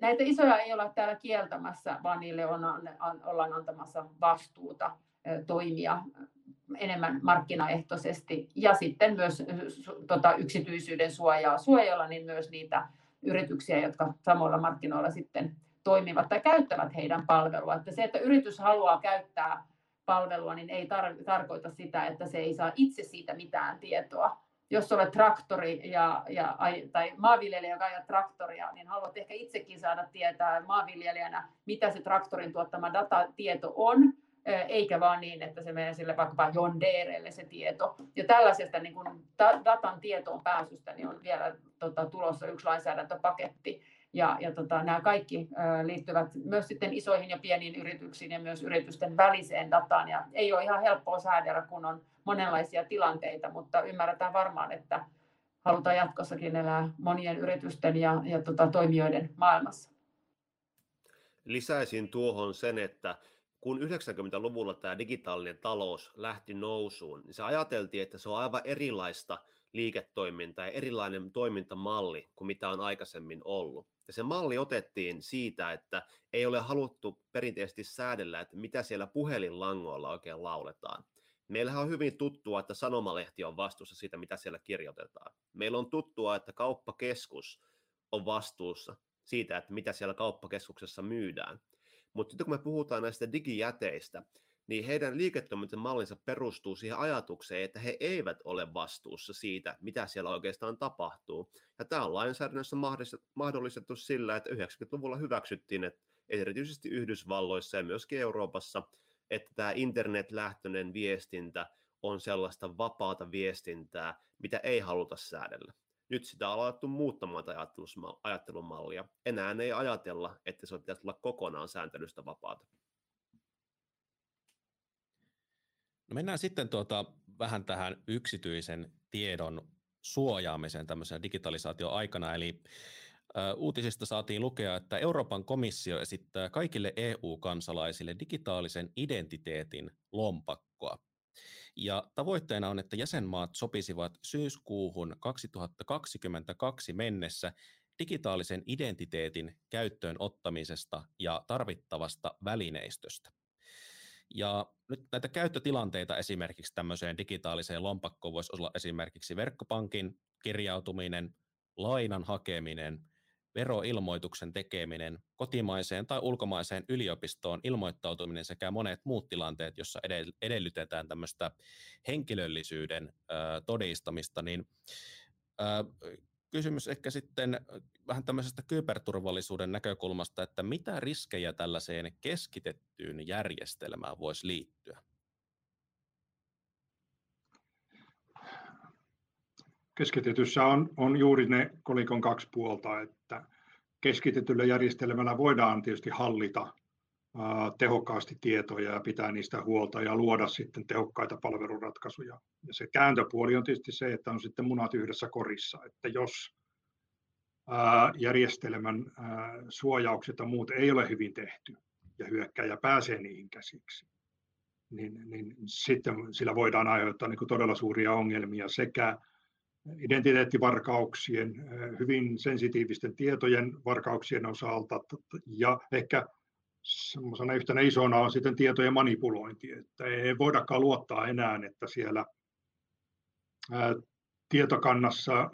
[0.00, 2.64] näitä isoja ei olla täällä kieltämässä, vaan niille on,
[3.24, 4.96] ollaan antamassa vastuuta
[5.46, 6.02] toimia
[6.78, 9.42] enemmän markkinaehtoisesti ja sitten myös
[10.06, 12.88] tota, yksityisyyden suojaa suojella, niin myös niitä
[13.22, 17.74] yrityksiä, jotka samoilla markkinoilla sitten toimivat tai käyttävät heidän palvelua.
[17.74, 19.64] Että se, että yritys haluaa käyttää
[20.04, 24.36] palvelua, niin ei tar- tarkoita sitä, että se ei saa itse siitä mitään tietoa.
[24.70, 26.56] Jos olet traktori ja, ja,
[26.92, 32.52] tai maanviljelijä, joka ajaa traktoria, niin haluat ehkä itsekin saada tietää maanviljelijänä, mitä se traktorin
[32.52, 34.12] tuottama datatieto on,
[34.46, 37.96] eikä vaan niin, että se menee sille vaikkapa John Deerelle se tieto.
[38.16, 39.24] Ja tällaisesta niin kun
[39.64, 43.82] datan tietoon pääsystä niin on vielä tota, tulossa yksi lainsäädäntöpaketti.
[44.12, 48.62] Ja, ja tota, nämä kaikki ö, liittyvät myös sitten isoihin ja pieniin yrityksiin ja myös
[48.62, 50.08] yritysten väliseen dataan.
[50.08, 55.04] Ja ei ole ihan helppoa säädellä, kun on monenlaisia tilanteita, mutta ymmärretään varmaan, että
[55.64, 59.90] halutaan jatkossakin elää monien yritysten ja, ja tota, toimijoiden maailmassa.
[61.44, 63.14] Lisäisin tuohon sen, että
[63.60, 69.38] kun 90-luvulla tämä digitaalinen talous lähti nousuun, niin se ajateltiin, että se on aivan erilaista
[69.72, 73.86] liiketoimintaa ja erilainen toimintamalli kuin mitä on aikaisemmin ollut.
[74.06, 80.10] Ja se malli otettiin siitä, että ei ole haluttu perinteisesti säädellä, että mitä siellä puhelinlangoilla
[80.10, 81.04] oikein lauletaan.
[81.48, 85.32] Meillähän on hyvin tuttua, että sanomalehti on vastuussa siitä, mitä siellä kirjoitetaan.
[85.52, 87.60] Meillä on tuttua, että kauppakeskus
[88.12, 91.60] on vastuussa siitä, että mitä siellä kauppakeskuksessa myydään.
[92.12, 94.22] Mutta sitten kun me puhutaan näistä digijäteistä,
[94.66, 100.78] niin heidän liiketoimintamallinsa perustuu siihen ajatukseen, että he eivät ole vastuussa siitä, mitä siellä oikeastaan
[100.78, 101.50] tapahtuu.
[101.78, 102.76] Ja tämä on lainsäädännössä
[103.34, 108.82] mahdollistettu sillä, että 90-luvulla hyväksyttiin, että erityisesti Yhdysvalloissa ja myöskin Euroopassa,
[109.30, 111.70] että tämä internetlähtöinen viestintä
[112.02, 115.72] on sellaista vapaata viestintää, mitä ei haluta säädellä.
[116.10, 117.66] Nyt sitä on alettu muuttamaan tätä
[118.22, 119.04] ajattelumallia.
[119.26, 122.66] Enää ei ajatella, että se pitäisi olla kokonaan sääntelystä vapaata.
[126.08, 127.04] No mennään sitten tuota,
[127.38, 129.68] vähän tähän yksityisen tiedon
[130.02, 132.34] suojaamiseen tämmöisen digitalisaatioaikana.
[132.34, 132.62] Eli
[133.36, 141.09] ä, uutisista saatiin lukea, että Euroopan komissio esittää kaikille EU-kansalaisille digitaalisen identiteetin lompakkoa.
[141.76, 147.52] Ja tavoitteena on, että jäsenmaat sopisivat syyskuuhun 2022 mennessä
[147.98, 153.30] digitaalisen identiteetin käyttöön ottamisesta ja tarvittavasta välineistöstä.
[154.34, 161.34] Ja nyt näitä käyttötilanteita esimerkiksi tämmöiseen digitaaliseen lompakkoon voisi olla esimerkiksi verkkopankin kirjautuminen,
[161.76, 163.09] lainan hakeminen,
[163.54, 170.00] veroilmoituksen tekeminen, kotimaiseen tai ulkomaiseen yliopistoon ilmoittautuminen sekä monet muut tilanteet, joissa
[170.42, 171.50] edellytetään tämmöistä
[172.08, 173.12] henkilöllisyyden
[173.66, 174.68] todistamista, niin
[176.50, 177.60] kysymys ehkä sitten
[178.06, 185.02] vähän tämmöisestä kyberturvallisuuden näkökulmasta, että mitä riskejä tällaiseen keskitettyyn järjestelmään voisi liittyä?
[190.00, 193.44] Keskitetyssä on, on juuri ne kolikon kaksi puolta, että
[194.00, 196.74] keskitetyllä järjestelmällä voidaan tietysti hallita
[197.78, 202.40] tehokkaasti tietoja ja pitää niistä huolta ja luoda sitten tehokkaita palveluratkaisuja.
[202.66, 206.54] Ja se kääntöpuoli on tietysti se, että on sitten munat yhdessä korissa, että jos
[208.18, 209.04] järjestelmän
[209.68, 211.76] suojaukset ja muut ei ole hyvin tehty
[212.18, 214.06] ja hyökkäjä pääsee niihin käsiksi,
[214.90, 219.18] niin, niin sitten sillä voidaan aiheuttaa niin todella suuria ongelmia sekä
[219.98, 221.54] identiteettivarkauksien,
[221.98, 225.00] hyvin sensitiivisten tietojen varkauksien osalta
[225.46, 226.26] ja ehkä
[226.82, 232.24] semmoisena yhtenä isona on sitten tietojen manipulointi, että ei voidakaan luottaa enää, että siellä
[234.48, 235.50] tietokannassa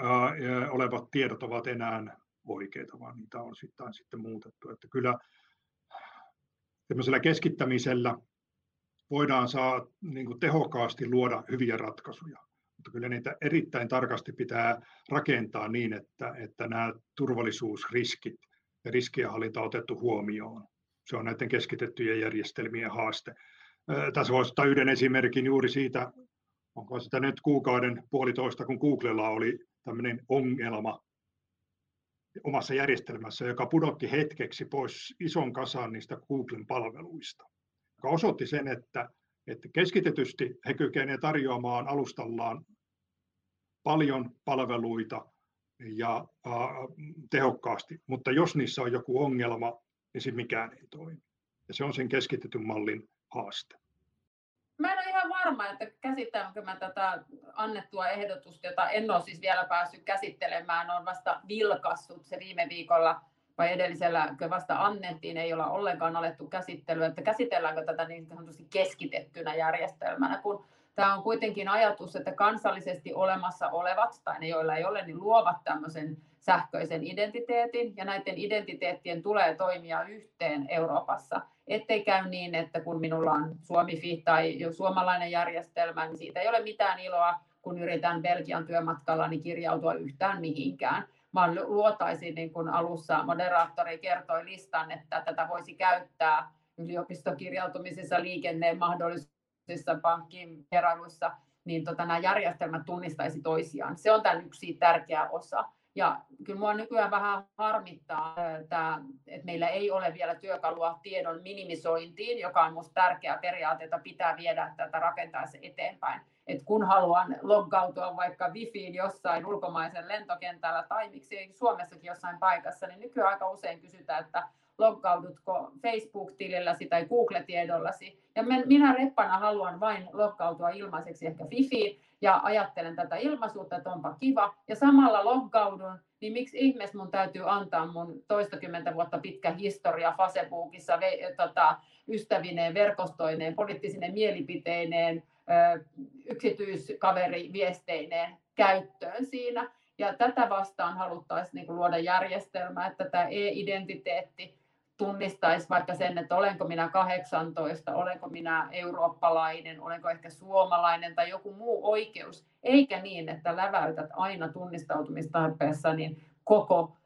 [0.71, 4.71] olevat tiedot ovat enää oikeita, vaan niitä on sitten, sitten muutettu.
[4.71, 5.15] Että kyllä
[6.89, 8.17] tämmöisellä keskittämisellä
[9.11, 12.46] voidaan saa niin tehokkaasti luoda hyviä ratkaisuja
[12.87, 18.35] mutta kyllä niitä erittäin tarkasti pitää rakentaa niin, että, että nämä turvallisuusriskit
[18.85, 20.65] ja riskienhallinta otettu huomioon.
[21.07, 23.35] Se on näiden keskitettyjen järjestelmien haaste.
[24.15, 26.13] Tässä voisi ottaa yhden esimerkin juuri siitä,
[26.75, 31.01] onko sitä nyt kuukauden puolitoista, kun Googlella oli tämmöinen ongelma
[32.45, 37.45] omassa järjestelmässä, joka pudotti hetkeksi pois ison kasan niistä Googlen palveluista,
[37.99, 39.11] joka osoitti sen, että,
[39.47, 42.65] että keskitetysti he kykenevät tarjoamaan alustallaan
[43.87, 45.27] paljon palveluita
[45.79, 46.53] ja äh,
[47.31, 49.79] tehokkaasti, mutta jos niissä on joku ongelma,
[50.15, 51.23] niin se mikään ei toimi.
[51.69, 53.77] Ja se on sen keskitetyn mallin haaste.
[54.79, 59.41] Mä en ole ihan varma, että käsittäänkö mä tätä annettua ehdotusta, jota en ole siis
[59.41, 63.21] vielä päässyt käsittelemään, on vasta vilkassut se viime viikolla
[63.59, 68.67] vai edellisellä, kun vasta annettiin, ei olla ollenkaan alettu käsittelyä, että käsitelläänkö tätä niin sanotusti
[68.71, 70.65] keskitettynä järjestelmänä, kun
[70.97, 75.57] tämä on kuitenkin ajatus, että kansallisesti olemassa olevat, tai ne joilla ei ole, niin luovat
[75.65, 83.01] tämmöisen sähköisen identiteetin, ja näiden identiteettien tulee toimia yhteen Euroopassa, ettei käy niin, että kun
[83.01, 88.67] minulla on Suomi tai suomalainen järjestelmä, niin siitä ei ole mitään iloa, kun yritän Belgian
[88.67, 95.49] työmatkalla niin kirjautua yhtään mihinkään, vaan luotaisiin, niin kuin alussa moderaattori kertoi listan, että tätä
[95.49, 98.79] voisi käyttää yliopistokirjautumisissa, liikenneen
[99.67, 101.33] mahdollisuuksissa, pankkiin vierailuissa,
[101.65, 103.97] niin tota, nämä järjestelmät tunnistaisi toisiaan.
[103.97, 105.65] Se on tämän yksi tärkeä osa.
[105.95, 112.39] Ja kyllä minua nykyään vähän harmittaa, että, että meillä ei ole vielä työkalua tiedon minimisointiin,
[112.39, 116.21] joka on minusta tärkeä periaate, jota pitää viedä tätä rakentaessa eteenpäin.
[116.47, 123.01] Et kun haluan loggautua vaikka wifiin jossain ulkomaisen lentokentällä tai miksi Suomessakin jossain paikassa, niin
[123.01, 124.49] nykyään aika usein kysytään, että
[124.79, 128.19] loggaudutko Facebook-tililläsi tai Google-tiedollasi.
[128.37, 134.17] Ja minä reppana haluan vain loggautua ilmaiseksi ehkä Fifiin ja ajattelen tätä ilmaisuutta, että onpa
[134.21, 134.55] kiva.
[134.69, 140.99] Ja samalla loggaudun, niin miksi ihmeessä mun täytyy antaa mun toistakymmentä vuotta pitkä historia Facebookissa
[141.37, 141.77] tota,
[142.09, 145.23] ystävineen, verkostoineen, poliittisine mielipiteineen,
[146.27, 149.71] yksityiskaveriviesteineen käyttöön siinä.
[149.99, 154.55] Ja tätä vastaan haluttaisiin niin luoda järjestelmä, että tämä e-identiteetti
[154.97, 161.55] tunnistaisi vaikka sen, että olenko minä 18, olenko minä eurooppalainen, olenko ehkä suomalainen tai joku
[161.55, 166.97] muu oikeus, eikä niin, että läväytät aina tunnistautumistarpeessa niin koko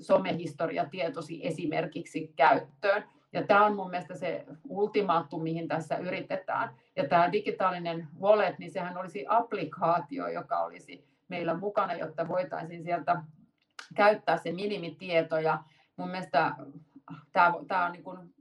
[0.00, 3.04] somehistoria tietosi esimerkiksi käyttöön.
[3.32, 6.74] Ja tämä on mun mielestä se ultimaattu, mihin tässä yritetään.
[6.96, 13.22] Ja tämä digitaalinen wallet, niin sehän olisi applikaatio, joka olisi meillä mukana, jotta voitaisiin sieltä
[13.94, 15.38] käyttää se minimitieto.
[15.38, 15.58] Ja
[15.96, 16.54] mun mielestä
[17.32, 18.34] tämä, tämä on niin kuin,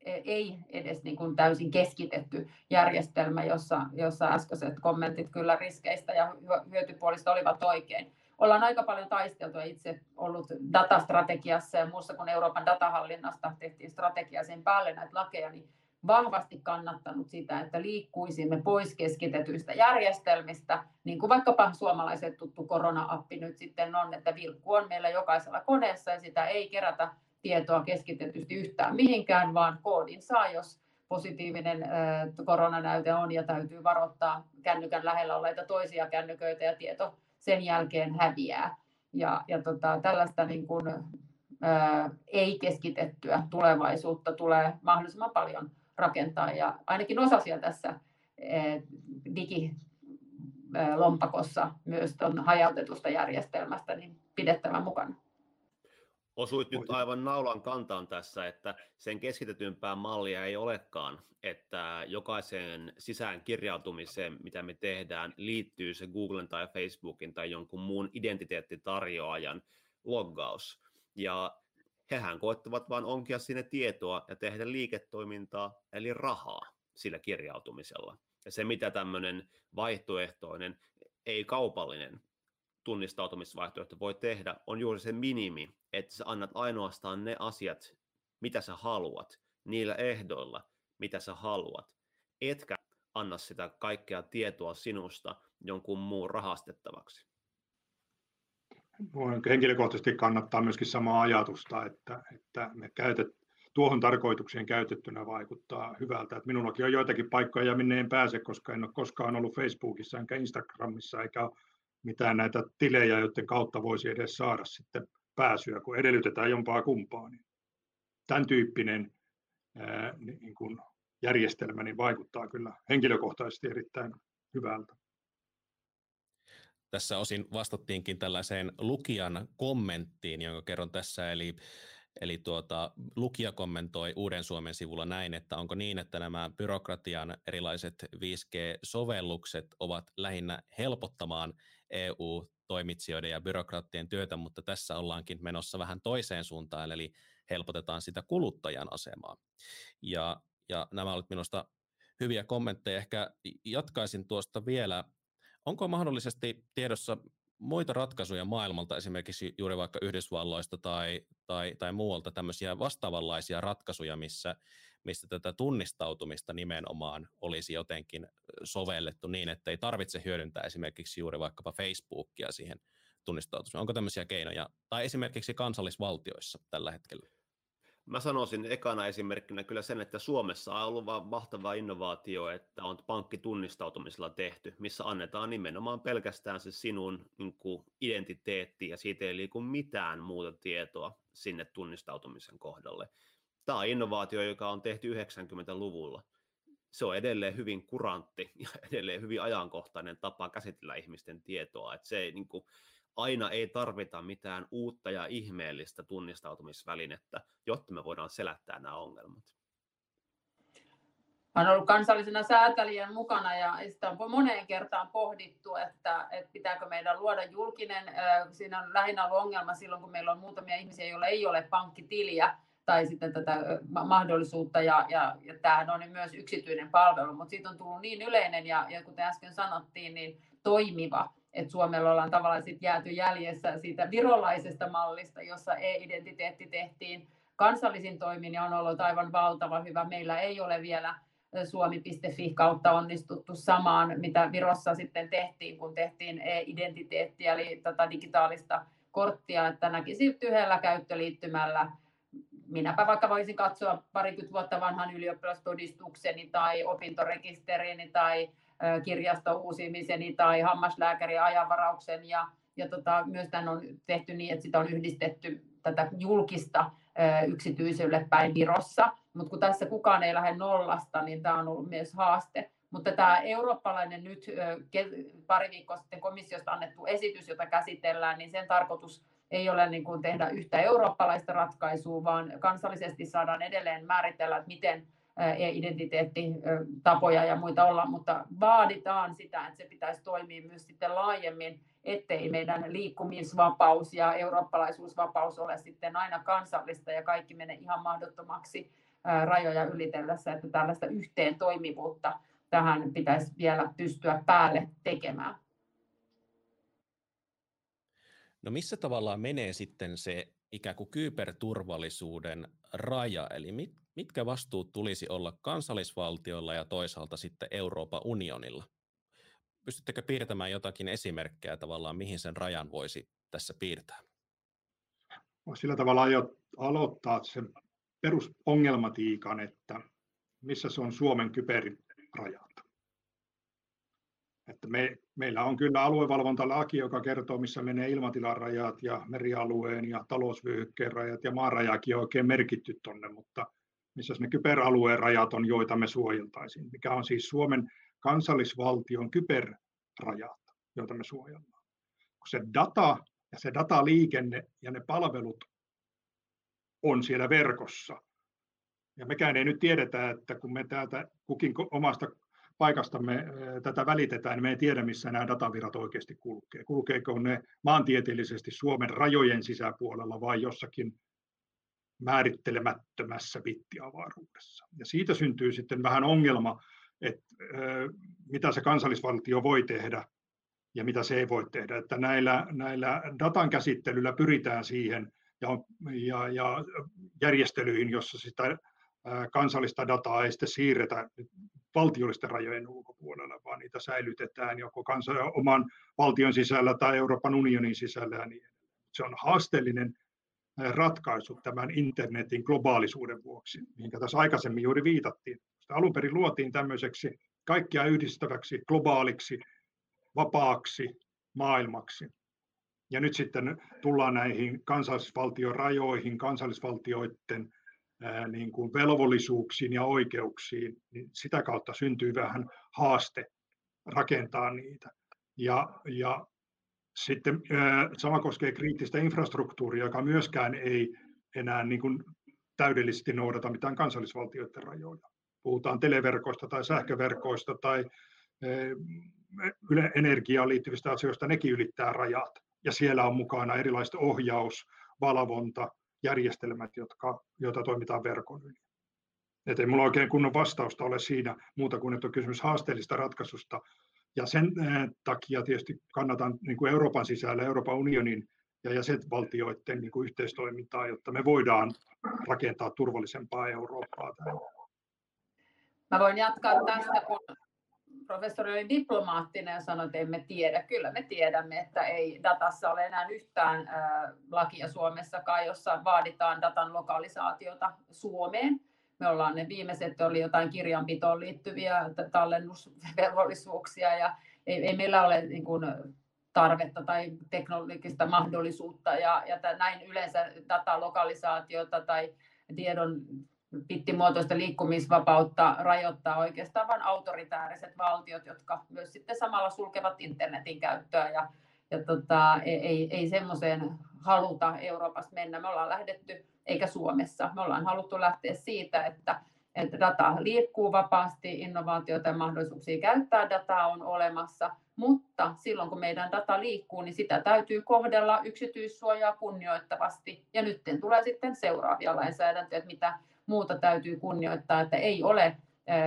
[0.00, 6.34] e, ei edes niin kuin täysin keskitetty järjestelmä, jossa, jossa äskeiset kommentit kyllä riskeistä ja
[6.70, 8.12] hyötypuolista olivat oikein.
[8.38, 14.62] Ollaan aika paljon taisteltu itse ollut datastrategiassa ja muussa kuin Euroopan datahallinnasta tehtiin strategia sen
[14.62, 15.68] päälle näitä lakeja, niin
[16.06, 23.58] vahvasti kannattanut sitä, että liikkuisimme pois keskitetyistä järjestelmistä, niin kuin vaikkapa suomalaiset tuttu korona-appi nyt
[23.58, 27.10] sitten on, että vilkku on meillä jokaisella koneessa ja sitä ei kerätä
[27.42, 31.84] tietoa keskitetysti yhtään mihinkään, vaan koodin saa, jos positiivinen
[32.44, 38.76] koronanäyte on ja täytyy varoittaa kännykän lähellä olleita toisia kännyköitä ja tieto sen jälkeen häviää.
[39.12, 40.86] Ja, ja tota, tällaista niin kuin,
[41.60, 47.98] ää, ei keskitettyä tulevaisuutta tulee mahdollisimman paljon rakentaa ja ainakin osasia tässä ää,
[49.34, 55.14] digilompakossa myös tuon hajautetusta järjestelmästä niin pidettävä mukana.
[56.38, 63.40] Osuit nyt aivan naulan kantaan tässä, että sen keskitetympää mallia ei olekaan, että jokaiseen sisään
[63.40, 69.62] kirjautumiseen, mitä me tehdään, liittyy se Googlen tai Facebookin tai jonkun muun identiteettitarjoajan
[70.04, 70.80] loggaus.
[71.14, 71.56] Ja
[72.10, 78.18] hehän koettavat vain onkia sinne tietoa ja tehdä liiketoimintaa, eli rahaa sillä kirjautumisella.
[78.44, 80.78] Ja se, mitä tämmöinen vaihtoehtoinen,
[81.26, 82.20] ei kaupallinen
[82.88, 87.96] tunnistautumisvaihtoehto voi tehdä, on juuri se minimi, että sä annat ainoastaan ne asiat,
[88.40, 90.62] mitä sä haluat, niillä ehdoilla,
[90.98, 91.86] mitä sä haluat,
[92.40, 92.74] etkä
[93.14, 97.26] anna sitä kaikkea tietoa sinusta jonkun muun rahastettavaksi.
[99.14, 103.28] Voin henkilökohtaisesti kannattaa myöskin samaa ajatusta, että, että me käytet,
[103.74, 106.36] tuohon tarkoitukseen käytettynä vaikuttaa hyvältä.
[106.36, 110.36] Että minullakin on joitakin paikkoja, minne en pääse, koska en ole koskaan ollut Facebookissa enkä
[110.36, 111.56] Instagramissa, eikä ole
[112.02, 117.28] mitään näitä tilejä, joiden kautta voisi edes saada sitten pääsyä, kun edellytetään jompaa kumpaa.
[117.28, 117.44] Niin
[118.26, 119.12] tämän tyyppinen
[119.76, 120.78] ää, niin kuin
[121.22, 124.14] järjestelmä niin vaikuttaa kyllä henkilökohtaisesti erittäin
[124.54, 124.94] hyvältä.
[126.90, 131.32] Tässä osin vastattiinkin tällaiseen lukijan kommenttiin, jonka kerron tässä.
[131.32, 131.56] Eli
[132.20, 137.94] Eli tuota, lukija kommentoi Uuden Suomen sivulla näin, että onko niin, että nämä byrokratian erilaiset
[138.16, 141.52] 5G-sovellukset ovat lähinnä helpottamaan
[141.90, 147.12] EU-toimitsijoiden ja byrokraattien työtä, mutta tässä ollaankin menossa vähän toiseen suuntaan, eli
[147.50, 149.36] helpotetaan sitä kuluttajan asemaa.
[150.02, 151.68] Ja, ja nämä olivat minusta
[152.20, 152.98] hyviä kommentteja.
[152.98, 153.30] Ehkä
[153.64, 155.04] jatkaisin tuosta vielä.
[155.64, 157.16] Onko mahdollisesti tiedossa
[157.58, 164.56] muita ratkaisuja maailmalta, esimerkiksi juuri vaikka Yhdysvalloista tai, tai, tai muualta tämmöisiä vastaavanlaisia ratkaisuja, missä,
[165.04, 168.26] missä tätä tunnistautumista nimenomaan olisi jotenkin
[168.64, 172.80] sovellettu niin, että ei tarvitse hyödyntää esimerkiksi juuri vaikkapa Facebookia siihen
[173.24, 173.80] tunnistautumiseen.
[173.80, 174.68] Onko tämmöisiä keinoja?
[174.88, 177.28] Tai esimerkiksi kansallisvaltioissa tällä hetkellä?
[178.08, 182.98] Mä sanoisin ekana esimerkkinä kyllä sen, että Suomessa on ollut vaan mahtava innovaatio, että on
[183.06, 189.60] pankkitunnistautumisella tehty, missä annetaan nimenomaan pelkästään se sinun niin kuin, identiteetti ja siitä ei liiku
[189.60, 193.08] mitään muuta tietoa sinne tunnistautumisen kohdalle.
[193.68, 196.22] Tämä on innovaatio, joka on tehty 90-luvulla.
[196.92, 201.94] Se on edelleen hyvin kurantti ja edelleen hyvin ajankohtainen tapa käsitellä ihmisten tietoa.
[201.94, 202.64] Että se ei, niin kuin,
[203.16, 209.44] aina ei tarvita mitään uutta ja ihmeellistä tunnistautumisvälinettä, jotta me voidaan selättää nämä ongelmat.
[211.54, 217.20] Olen ollut kansallisena säätelijän mukana ja sitä on moneen kertaan pohdittu, että, että pitääkö meidän
[217.20, 218.04] luoda julkinen.
[218.52, 222.56] Siinä on lähinnä ollut ongelma silloin, kun meillä on muutamia ihmisiä, joilla ei ole pankkitiliä
[222.88, 227.78] tai sitten tätä mahdollisuutta, ja, ja, ja tämähän on myös yksityinen palvelu, mutta siitä on
[227.78, 232.82] tullut niin yleinen ja, ja kuten äsken sanottiin, niin toimiva, että Suomella ollaan tavallaan sit
[232.82, 239.80] jääty jäljessä siitä virolaisesta mallista, jossa e-identiteetti tehtiin kansallisin toimin ja on ollut aivan valtava
[239.80, 240.04] hyvä.
[240.04, 241.14] Meillä ei ole vielä
[241.64, 249.66] suomi.fi kautta onnistuttu samaan, mitä Virossa sitten tehtiin, kun tehtiin e-identiteettiä, eli tätä digitaalista korttia,
[249.66, 251.90] että näkisi yhdellä käyttöliittymällä
[252.68, 258.48] minäpä vaikka voisin katsoa parikymmentä vuotta vanhan ylioppilastodistukseni tai opintorekisterini tai
[259.04, 262.46] kirjasto uusimiseni tai hammaslääkärin ajanvarauksen ja,
[262.76, 266.90] ja tota, myös tämän on tehty niin, että sitä on yhdistetty tätä julkista
[267.46, 272.14] yksityiselle päin Virossa, mutta kun tässä kukaan ei lähde nollasta, niin tämä on ollut myös
[272.14, 272.70] haaste.
[272.90, 274.46] Mutta tämä eurooppalainen nyt
[275.46, 280.22] pari viikkoa sitten komissiosta annettu esitys, jota käsitellään, niin sen tarkoitus ei ole niin kuin
[280.22, 285.06] tehdä yhtä eurooppalaista ratkaisua, vaan kansallisesti saadaan edelleen määritellä, että miten
[285.58, 292.50] e-identiteettitapoja ja muita olla, mutta vaaditaan sitä, että se pitäisi toimia myös sitten laajemmin, ettei
[292.50, 298.92] meidän liikkumisvapaus ja eurooppalaisuusvapaus ole sitten aina kansallista ja kaikki mene ihan mahdottomaksi
[299.44, 302.38] rajoja ylitellessä, että tällaista yhteen toimivuutta
[302.70, 305.54] tähän pitäisi vielä pystyä päälle tekemään.
[308.62, 315.28] No missä tavallaan menee sitten se ikään kuin kyberturvallisuuden raja, eli mit, mitkä vastuut tulisi
[315.28, 318.84] olla kansallisvaltioilla ja toisaalta sitten Euroopan unionilla?
[319.84, 324.20] Pystyttekö piirtämään jotakin esimerkkejä tavallaan, mihin sen rajan voisi tässä piirtää?
[325.74, 327.68] Sillä tavalla jo aloittaa sen
[328.20, 330.00] perusongelmatiikan, että
[330.60, 332.68] missä se on Suomen kyberraja.
[334.68, 341.12] Että me, meillä on kyllä aluevalvontalaki, joka kertoo, missä menee ilmatilarajat ja merialueen ja talousvyöhykkeen
[341.12, 343.66] rajat ja maarajakin on oikein merkitty tuonne, mutta
[344.14, 347.90] missä ne kyberalueen rajat on, joita me suojeltaisiin, mikä on siis Suomen
[348.20, 350.60] kansallisvaltion kyberrajat,
[350.96, 351.82] joita me suojellaan.
[352.48, 353.16] Se data
[353.52, 355.64] ja se dataliikenne ja ne palvelut
[357.02, 358.22] on siellä verkossa.
[359.16, 362.26] Ja mekään ei nyt tiedetä, että kun me täältä kukin omasta
[362.78, 363.44] paikastamme
[363.82, 366.84] tätä välitetään, niin me ei tiedä, missä nämä datavirrat oikeasti kulkee.
[366.84, 371.18] Kulkeeko ne maantieteellisesti Suomen rajojen sisäpuolella vai jossakin
[372.22, 374.86] määrittelemättömässä bittiavaruudessa.
[374.98, 376.82] Ja siitä syntyy sitten vähän ongelma,
[377.20, 377.42] että
[378.46, 380.24] mitä se kansallisvaltio voi tehdä
[380.94, 381.96] ja mitä se ei voi tehdä.
[381.96, 385.68] Että näillä, näillä datan käsittelyllä pyritään siihen ja,
[386.12, 386.84] ja, ja
[387.40, 388.78] järjestelyihin, jossa sitä
[389.52, 391.28] kansallista dataa ei sitten siirretä
[391.94, 395.84] valtiollisten rajojen ulkopuolella, vaan niitä säilytetään joko kansa, oman
[396.18, 398.62] valtion sisällä tai Euroopan unionin sisällä niin
[399.12, 400.14] Se on haasteellinen
[400.76, 405.58] ratkaisu tämän internetin globaalisuuden vuoksi, mihin tässä aikaisemmin juuri viitattiin.
[405.80, 409.58] Sitä alun perin luotiin tämmöiseksi kaikkia yhdistäväksi, globaaliksi,
[410.36, 411.08] vapaaksi
[411.54, 412.28] maailmaksi.
[413.10, 417.72] Ja nyt sitten tullaan näihin kansallisvaltion rajoihin, kansallisvaltioiden
[418.48, 423.44] niin kuin velvollisuuksiin ja oikeuksiin, niin sitä kautta syntyy vähän haaste
[424.06, 425.10] rakentaa niitä.
[425.56, 426.46] Ja, ja
[427.16, 427.60] sitten
[428.16, 431.14] sama koskee kriittistä infrastruktuuria, joka myöskään ei
[431.56, 432.24] enää niin kuin
[432.76, 435.28] täydellisesti noudata mitään kansallisvaltioiden rajoja.
[435.62, 438.04] Puhutaan televerkoista tai sähköverkoista tai
[440.14, 442.58] energiaan liittyvistä asioista, nekin ylittää rajat.
[442.84, 444.86] Ja siellä on mukana erilaiset ohjaus,
[445.20, 445.88] valvonta,
[446.22, 448.78] järjestelmät, jotka, joita toimitaan verkon yli.
[449.66, 453.80] Et ei mulla oikein kunnon vastausta ole siinä muuta kuin, että on kysymys haasteellista ratkaisusta.
[454.36, 454.72] Ja sen
[455.24, 458.48] takia tietysti kannatan niin kuin Euroopan sisällä, Euroopan unionin
[458.84, 461.90] ja jäsenvaltioiden niin kuin yhteistoimintaa, jotta me voidaan
[462.48, 464.34] rakentaa turvallisempaa Eurooppaa.
[466.10, 467.40] Mä voin jatkaa tästä, kun
[468.28, 470.82] professori oli diplomaattinen ja sanoi, että emme tiedä.
[470.82, 473.90] Kyllä me tiedämme, että ei datassa ole enää yhtään
[474.50, 478.80] lakia Suomessakaan, jossa vaaditaan datan lokalisaatiota Suomeen.
[479.18, 485.64] Me ollaan ne viimeiset, oli jotain kirjanpitoon liittyviä tallennusvelvollisuuksia ja ei, ei meillä ole niin
[485.64, 485.84] kuin,
[486.52, 492.34] tarvetta tai teknologista mahdollisuutta ja, ja näin yleensä datalokalisaatiota tai
[492.76, 493.20] tiedon
[493.88, 501.48] pittimuotoista liikkumisvapautta rajoittaa oikeastaan vain autoritääriset valtiot, jotka myös sitten samalla sulkevat internetin käyttöä ja,
[501.90, 505.60] ja tota, ei, ei semmoiseen haluta Euroopassa mennä.
[505.60, 509.40] Me ollaan lähdetty, eikä Suomessa, me ollaan haluttu lähteä siitä, että,
[509.74, 516.32] että data liikkuu vapaasti, innovaatioita ja mahdollisuuksia käyttää dataa on olemassa, mutta silloin kun meidän
[516.32, 520.44] data liikkuu, niin sitä täytyy kohdella yksityissuojaa kunnioittavasti.
[520.54, 523.18] Ja nyt tulee sitten seuraavia lainsäädäntöjä, että mitä
[523.48, 525.56] muuta täytyy kunnioittaa, että ei ole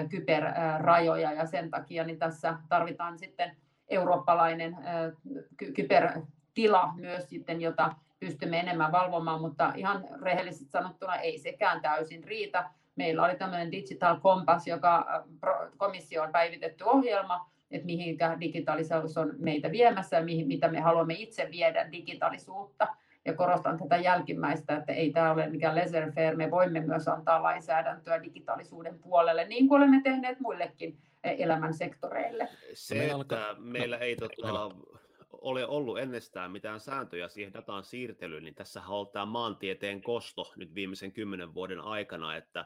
[0.09, 1.31] kyberrajoja.
[1.31, 3.55] Ja sen takia niin tässä tarvitaan sitten
[3.89, 4.77] eurooppalainen
[5.75, 12.69] kybertila myös sitten, jota pystymme enemmän valvomaan, mutta ihan rehellisesti sanottuna ei sekään täysin riitä.
[12.95, 15.23] Meillä oli tämmöinen Digital Compass, joka
[15.77, 21.13] komissio on päivitetty ohjelma, että mihinkä digitaalisuus on meitä viemässä ja mihin, mitä me haluamme
[21.17, 22.87] itse viedä digitaalisuutta
[23.25, 28.23] ja korostan tätä jälkimmäistä, että ei tämä ole mikään laissez-faire, me voimme myös antaa lainsäädäntöä
[28.23, 32.49] digitaalisuuden puolelle, niin kuin olemme tehneet muillekin elämän sektoreille.
[32.73, 34.71] Se, että meillä ei tota,
[35.31, 40.75] ole ollut ennestään mitään sääntöjä siihen datan siirtelyyn, niin tässä on tämä maantieteen kosto nyt
[40.75, 42.65] viimeisen kymmenen vuoden aikana, että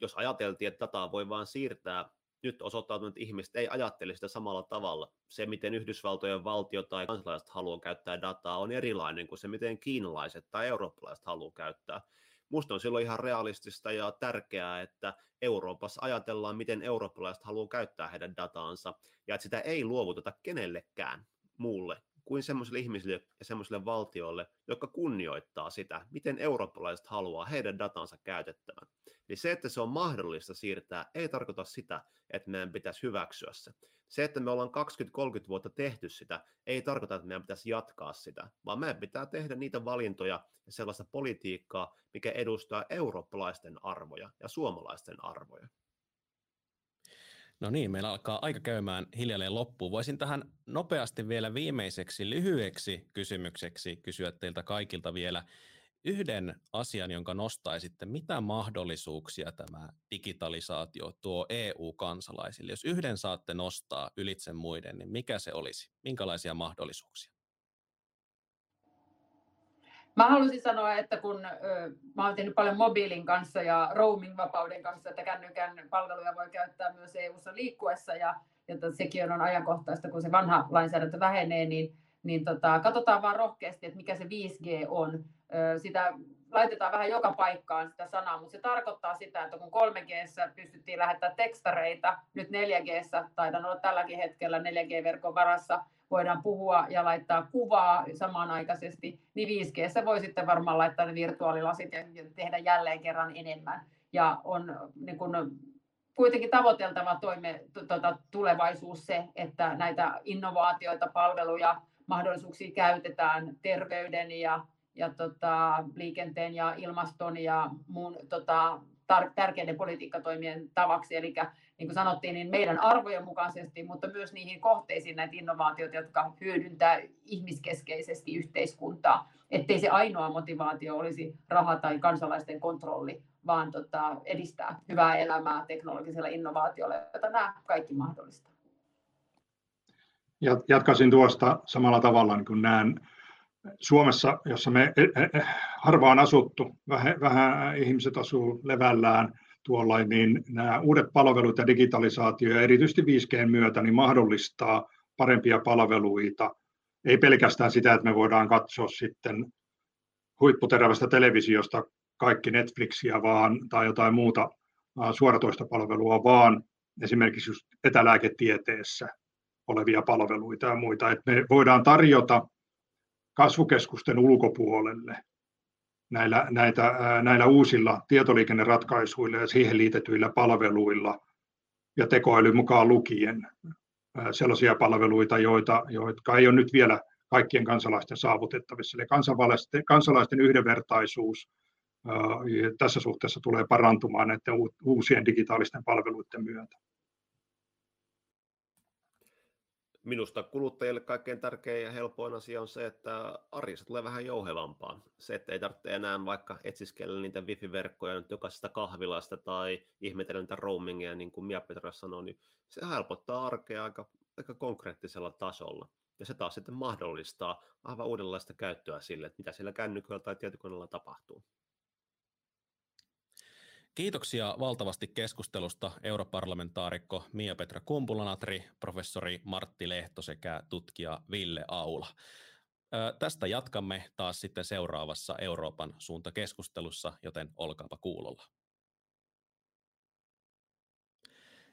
[0.00, 2.08] jos ajateltiin, että dataa voi vain siirtää
[2.42, 5.12] nyt osoittautunut, että ihmiset ei ajattele sitä samalla tavalla.
[5.28, 10.46] Se, miten Yhdysvaltojen valtio tai kansalaiset haluaa käyttää dataa, on erilainen kuin se, miten kiinalaiset
[10.50, 12.00] tai eurooppalaiset haluaa käyttää.
[12.48, 18.36] Minusta on silloin ihan realistista ja tärkeää, että Euroopassa ajatellaan, miten eurooppalaiset haluaa käyttää heidän
[18.36, 18.94] dataansa,
[19.26, 21.26] ja että sitä ei luovuteta kenellekään
[21.56, 28.18] muulle kuin sellaisille ihmisille ja sellaisille valtioille, jotka kunnioittaa sitä, miten eurooppalaiset haluaa heidän datansa
[28.24, 28.88] käytettävän.
[29.28, 33.72] Niin se, että se on mahdollista siirtää, ei tarkoita sitä, että meidän pitäisi hyväksyä se.
[34.08, 34.70] Se, että me ollaan
[35.44, 39.54] 20-30 vuotta tehty sitä, ei tarkoita, että meidän pitäisi jatkaa sitä, vaan meidän pitää tehdä
[39.54, 45.68] niitä valintoja ja sellaista politiikkaa, mikä edustaa eurooppalaisten arvoja ja suomalaisten arvoja.
[47.60, 49.92] No niin, meillä alkaa aika käymään hiljalleen loppuun.
[49.92, 55.44] Voisin tähän nopeasti vielä viimeiseksi lyhyeksi kysymykseksi kysyä teiltä kaikilta vielä
[56.04, 58.06] yhden asian, jonka nostaisitte.
[58.06, 62.72] Mitä mahdollisuuksia tämä digitalisaatio tuo EU-kansalaisille?
[62.72, 65.90] Jos yhden saatte nostaa ylitse muiden, niin mikä se olisi?
[66.02, 67.39] Minkälaisia mahdollisuuksia?
[70.20, 75.10] Mä haluaisin sanoa, että kun ö, mä olen tehnyt paljon mobiilin kanssa ja roaming-vapauden kanssa,
[75.10, 78.34] että kännykän palveluja voi käyttää myös EU-ssa liikkuessa ja,
[78.68, 83.86] ja sekin on ajankohtaista, kun se vanha lainsäädäntö vähenee, niin, niin tota, katsotaan vaan rohkeasti,
[83.86, 85.24] että mikä se 5G on.
[85.54, 86.12] Ö, sitä
[86.50, 91.36] laitetaan vähän joka paikkaan sitä sanaa, mutta se tarkoittaa sitä, että kun 3G pystyttiin lähettämään
[91.36, 99.20] tekstareita, nyt 4G taidan olla tälläkin hetkellä 4G-verkon varassa, voidaan puhua ja laittaa kuvaa samanaikaisesti,
[99.34, 102.04] niin 5G voi sitten varmaan laittaa ne virtuaalilasit ja
[102.36, 103.80] tehdä jälleen kerran enemmän.
[104.12, 105.32] Ja on niin kun,
[106.14, 115.14] kuitenkin tavoiteltava toime, tuota, tulevaisuus se, että näitä innovaatioita, palveluja, mahdollisuuksia käytetään terveyden ja, ja
[115.14, 118.80] tota, liikenteen ja ilmaston ja muun tota,
[119.12, 121.16] tar- tärkeiden politiikkatoimien tavaksi.
[121.16, 121.34] Eli
[121.80, 127.00] niin kuin sanottiin, niin meidän arvojen mukaisesti, mutta myös niihin kohteisiin näitä innovaatioita, jotka hyödyntää
[127.24, 129.32] ihmiskeskeisesti yhteiskuntaa.
[129.50, 136.28] Ettei se ainoa motivaatio olisi raha tai kansalaisten kontrolli, vaan tota, edistää hyvää elämää teknologisella
[136.28, 138.50] innovaatiolla, jota nämä kaikki mahdollista.
[140.68, 143.00] Jatkaisin tuosta samalla tavalla, niin kuin näen
[143.78, 145.42] Suomessa, jossa me e, e, e,
[145.78, 152.60] harvaan asuttu, vähän, vähän ihmiset asuu levällään, tuolla, niin nämä uudet palvelut ja digitalisaatio ja
[152.60, 154.86] erityisesti 5G myötä niin mahdollistaa
[155.16, 156.54] parempia palveluita.
[157.04, 159.46] Ei pelkästään sitä, että me voidaan katsoa sitten
[160.40, 161.84] huipputerävästä televisiosta
[162.16, 164.48] kaikki Netflixiä vaan, tai jotain muuta
[165.18, 166.62] suoratoista palvelua, vaan
[167.02, 169.08] esimerkiksi just etälääketieteessä
[169.66, 171.10] olevia palveluita ja muita.
[171.10, 172.48] Että me voidaan tarjota
[173.34, 175.16] kasvukeskusten ulkopuolelle
[176.10, 181.18] näillä, näitä, näillä uusilla tietoliikenneratkaisuilla ja siihen liitetyillä palveluilla
[181.96, 183.46] ja tekoäly mukaan lukien
[184.32, 188.96] sellaisia palveluita, joita, jotka ei ole nyt vielä kaikkien kansalaisten saavutettavissa.
[188.96, 191.48] Eli kansalaisten, kansalaisten yhdenvertaisuus
[192.78, 194.54] tässä suhteessa tulee parantumaan näiden
[194.84, 196.76] uusien digitaalisten palveluiden myötä.
[200.04, 205.00] Minusta kuluttajille kaikkein tärkein ja helpoin asia on se, että arjessa tulee vähän jouhevampaa.
[205.18, 210.56] Se, että ei tarvitse enää vaikka etsiskellä niitä wifi-verkkoja nyt jokaisesta kahvilasta tai ihmetellä niitä
[210.56, 212.38] roamingia, niin kuin Mia Petra sanoi, niin
[212.68, 215.88] se helpottaa arkea aika, aika konkreettisella tasolla.
[216.18, 220.86] Ja se taas sitten mahdollistaa aivan uudenlaista käyttöä sille, että mitä siellä kännyköllä tai tietokoneella
[220.86, 221.44] tapahtuu.
[223.94, 232.06] Kiitoksia valtavasti keskustelusta europarlamentaarikko Mia-Petra Kumpulanatri, professori Martti Lehto sekä tutkija Ville Aula.
[233.18, 238.42] Tästä jatkamme taas sitten seuraavassa Euroopan suuntakeskustelussa, joten olkaapa kuulolla.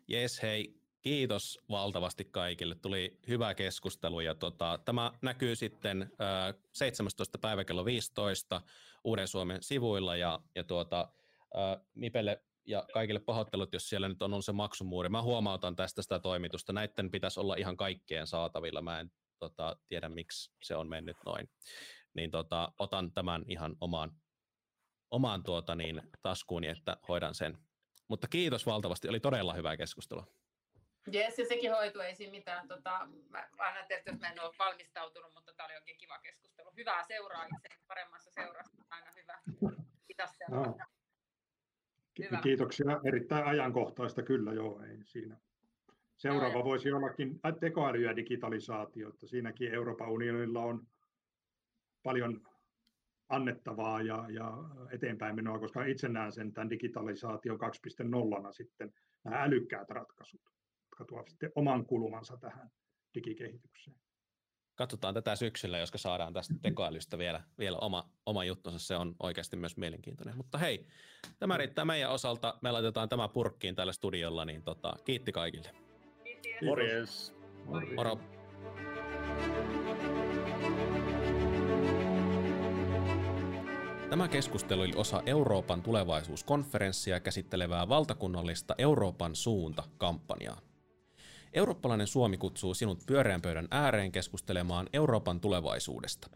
[0.08, 2.76] Jes, hei, kiitos valtavasti kaikille.
[2.76, 7.38] Tuli hyvä keskustelu ja tota, tämä näkyy sitten äh, 17.
[7.38, 8.62] päivä kello 15
[9.04, 11.08] Uuden Suomen sivuilla ja, ja tuota,
[11.94, 15.10] Mipelle ja kaikille pahoittelut, jos siellä nyt on ollut se maksumuuri.
[15.10, 16.74] Mä huomautan tästä sitä toimitusta.
[16.74, 18.82] Näiden pitäisi olla ihan kaikkeen saatavilla.
[18.82, 21.50] Mä en tota, tiedä, miksi se on mennyt noin.
[22.14, 24.12] Niin tota, otan tämän ihan omaan,
[25.12, 27.58] omaan tuota, niin, taskuuni, että hoidan sen.
[28.08, 29.10] Mutta kiitos valtavasti.
[29.10, 30.24] Oli todella hyvä keskustelu.
[31.12, 32.68] Jes, ja sekin hoituu, ei siinä mitään.
[32.68, 36.72] Tota, mä aina tietysti, että mä en ole valmistautunut, mutta tämä oli oikein kiva keskustelu.
[36.78, 39.40] Hyvää seuraa itse, paremmassa seurassa aina hyvä.
[40.08, 40.78] Kiitos no.
[42.20, 42.42] Hyvä.
[42.42, 43.02] Kiitoksia.
[43.04, 45.38] Erittäin ajankohtaista kyllä, joo, ei siinä.
[46.18, 50.88] Seuraava voisi ollakin tekoäly ja digitalisaatio, että siinäkin Euroopan unionilla on
[52.04, 52.42] paljon
[53.30, 54.58] annettavaa ja, ja
[54.92, 57.60] eteenpäin menoa, koska itse näen sen tämän digitalisaatio 2.0
[58.52, 58.94] sitten
[59.24, 60.42] nämä älykkäät ratkaisut,
[60.86, 62.70] jotka tuovat sitten oman kulumansa tähän
[63.16, 63.98] digikehitykseen
[64.78, 68.80] katsotaan tätä syksyllä, joska saadaan tästä tekoälystä vielä, vielä oma, oma juttunsa.
[68.80, 70.38] Se on oikeasti myös mielenkiintoinen.
[70.38, 70.88] Mutta hei,
[71.40, 72.58] tämä riittää meidän osalta.
[72.62, 75.70] Me laitetaan tämä purkkiin tällä studiolla, niin tota, kiitti kaikille.
[76.66, 77.36] Morjens.
[77.96, 78.20] Moro.
[84.10, 90.67] Tämä keskustelu oli osa Euroopan tulevaisuuskonferenssia käsittelevää valtakunnallista Euroopan suunta-kampanjaa.
[91.54, 96.30] Eurooppalainen Suomi kutsuu sinut pyöreän pöydän ääreen keskustelemaan Euroopan tulevaisuudesta.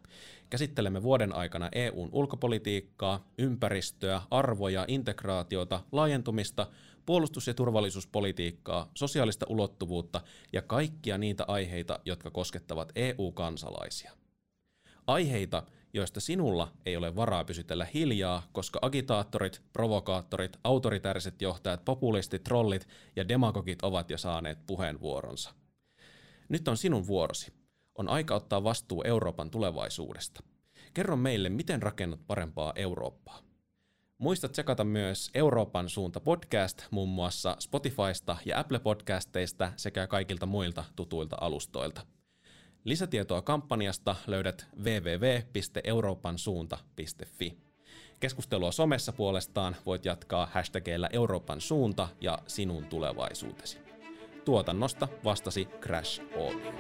[0.49, 6.68] Käsittelemme vuoden aikana EUn ulkopolitiikkaa, ympäristöä, arvoja, integraatiota, laajentumista,
[7.05, 10.22] puolustus- ja turvallisuuspolitiikkaa, sosiaalista ulottuvuutta
[10.53, 14.12] ja kaikkia niitä aiheita, jotka koskettavat EU-kansalaisia.
[15.07, 15.64] Aiheita,
[15.94, 23.28] joista sinulla ei ole varaa pysytellä hiljaa, koska agitaattorit, provokaattorit, autoritääriset johtajat, populistit, trollit ja
[23.28, 25.54] demagogit ovat jo saaneet puheenvuoronsa.
[26.50, 27.54] Nyt on sinun vuorosi.
[27.96, 30.44] On aika ottaa vastuu Euroopan tulevaisuudesta.
[30.94, 33.39] Kerro meille, miten rakennut parempaa Eurooppaa.
[34.18, 40.84] Muista tsekata myös Euroopan suunta podcast muun muassa Spotifysta ja Apple podcasteista sekä kaikilta muilta
[40.96, 42.02] tutuilta alustoilta.
[42.84, 47.57] Lisätietoa kampanjasta löydät www.euroopansuunta.fi.
[48.19, 53.77] Keskustelua somessa puolestaan voit jatkaa hashtagillä Euroopan suunta ja sinun tulevaisuutesi.
[54.45, 56.71] Tuotannosta vastasi Crash Audio.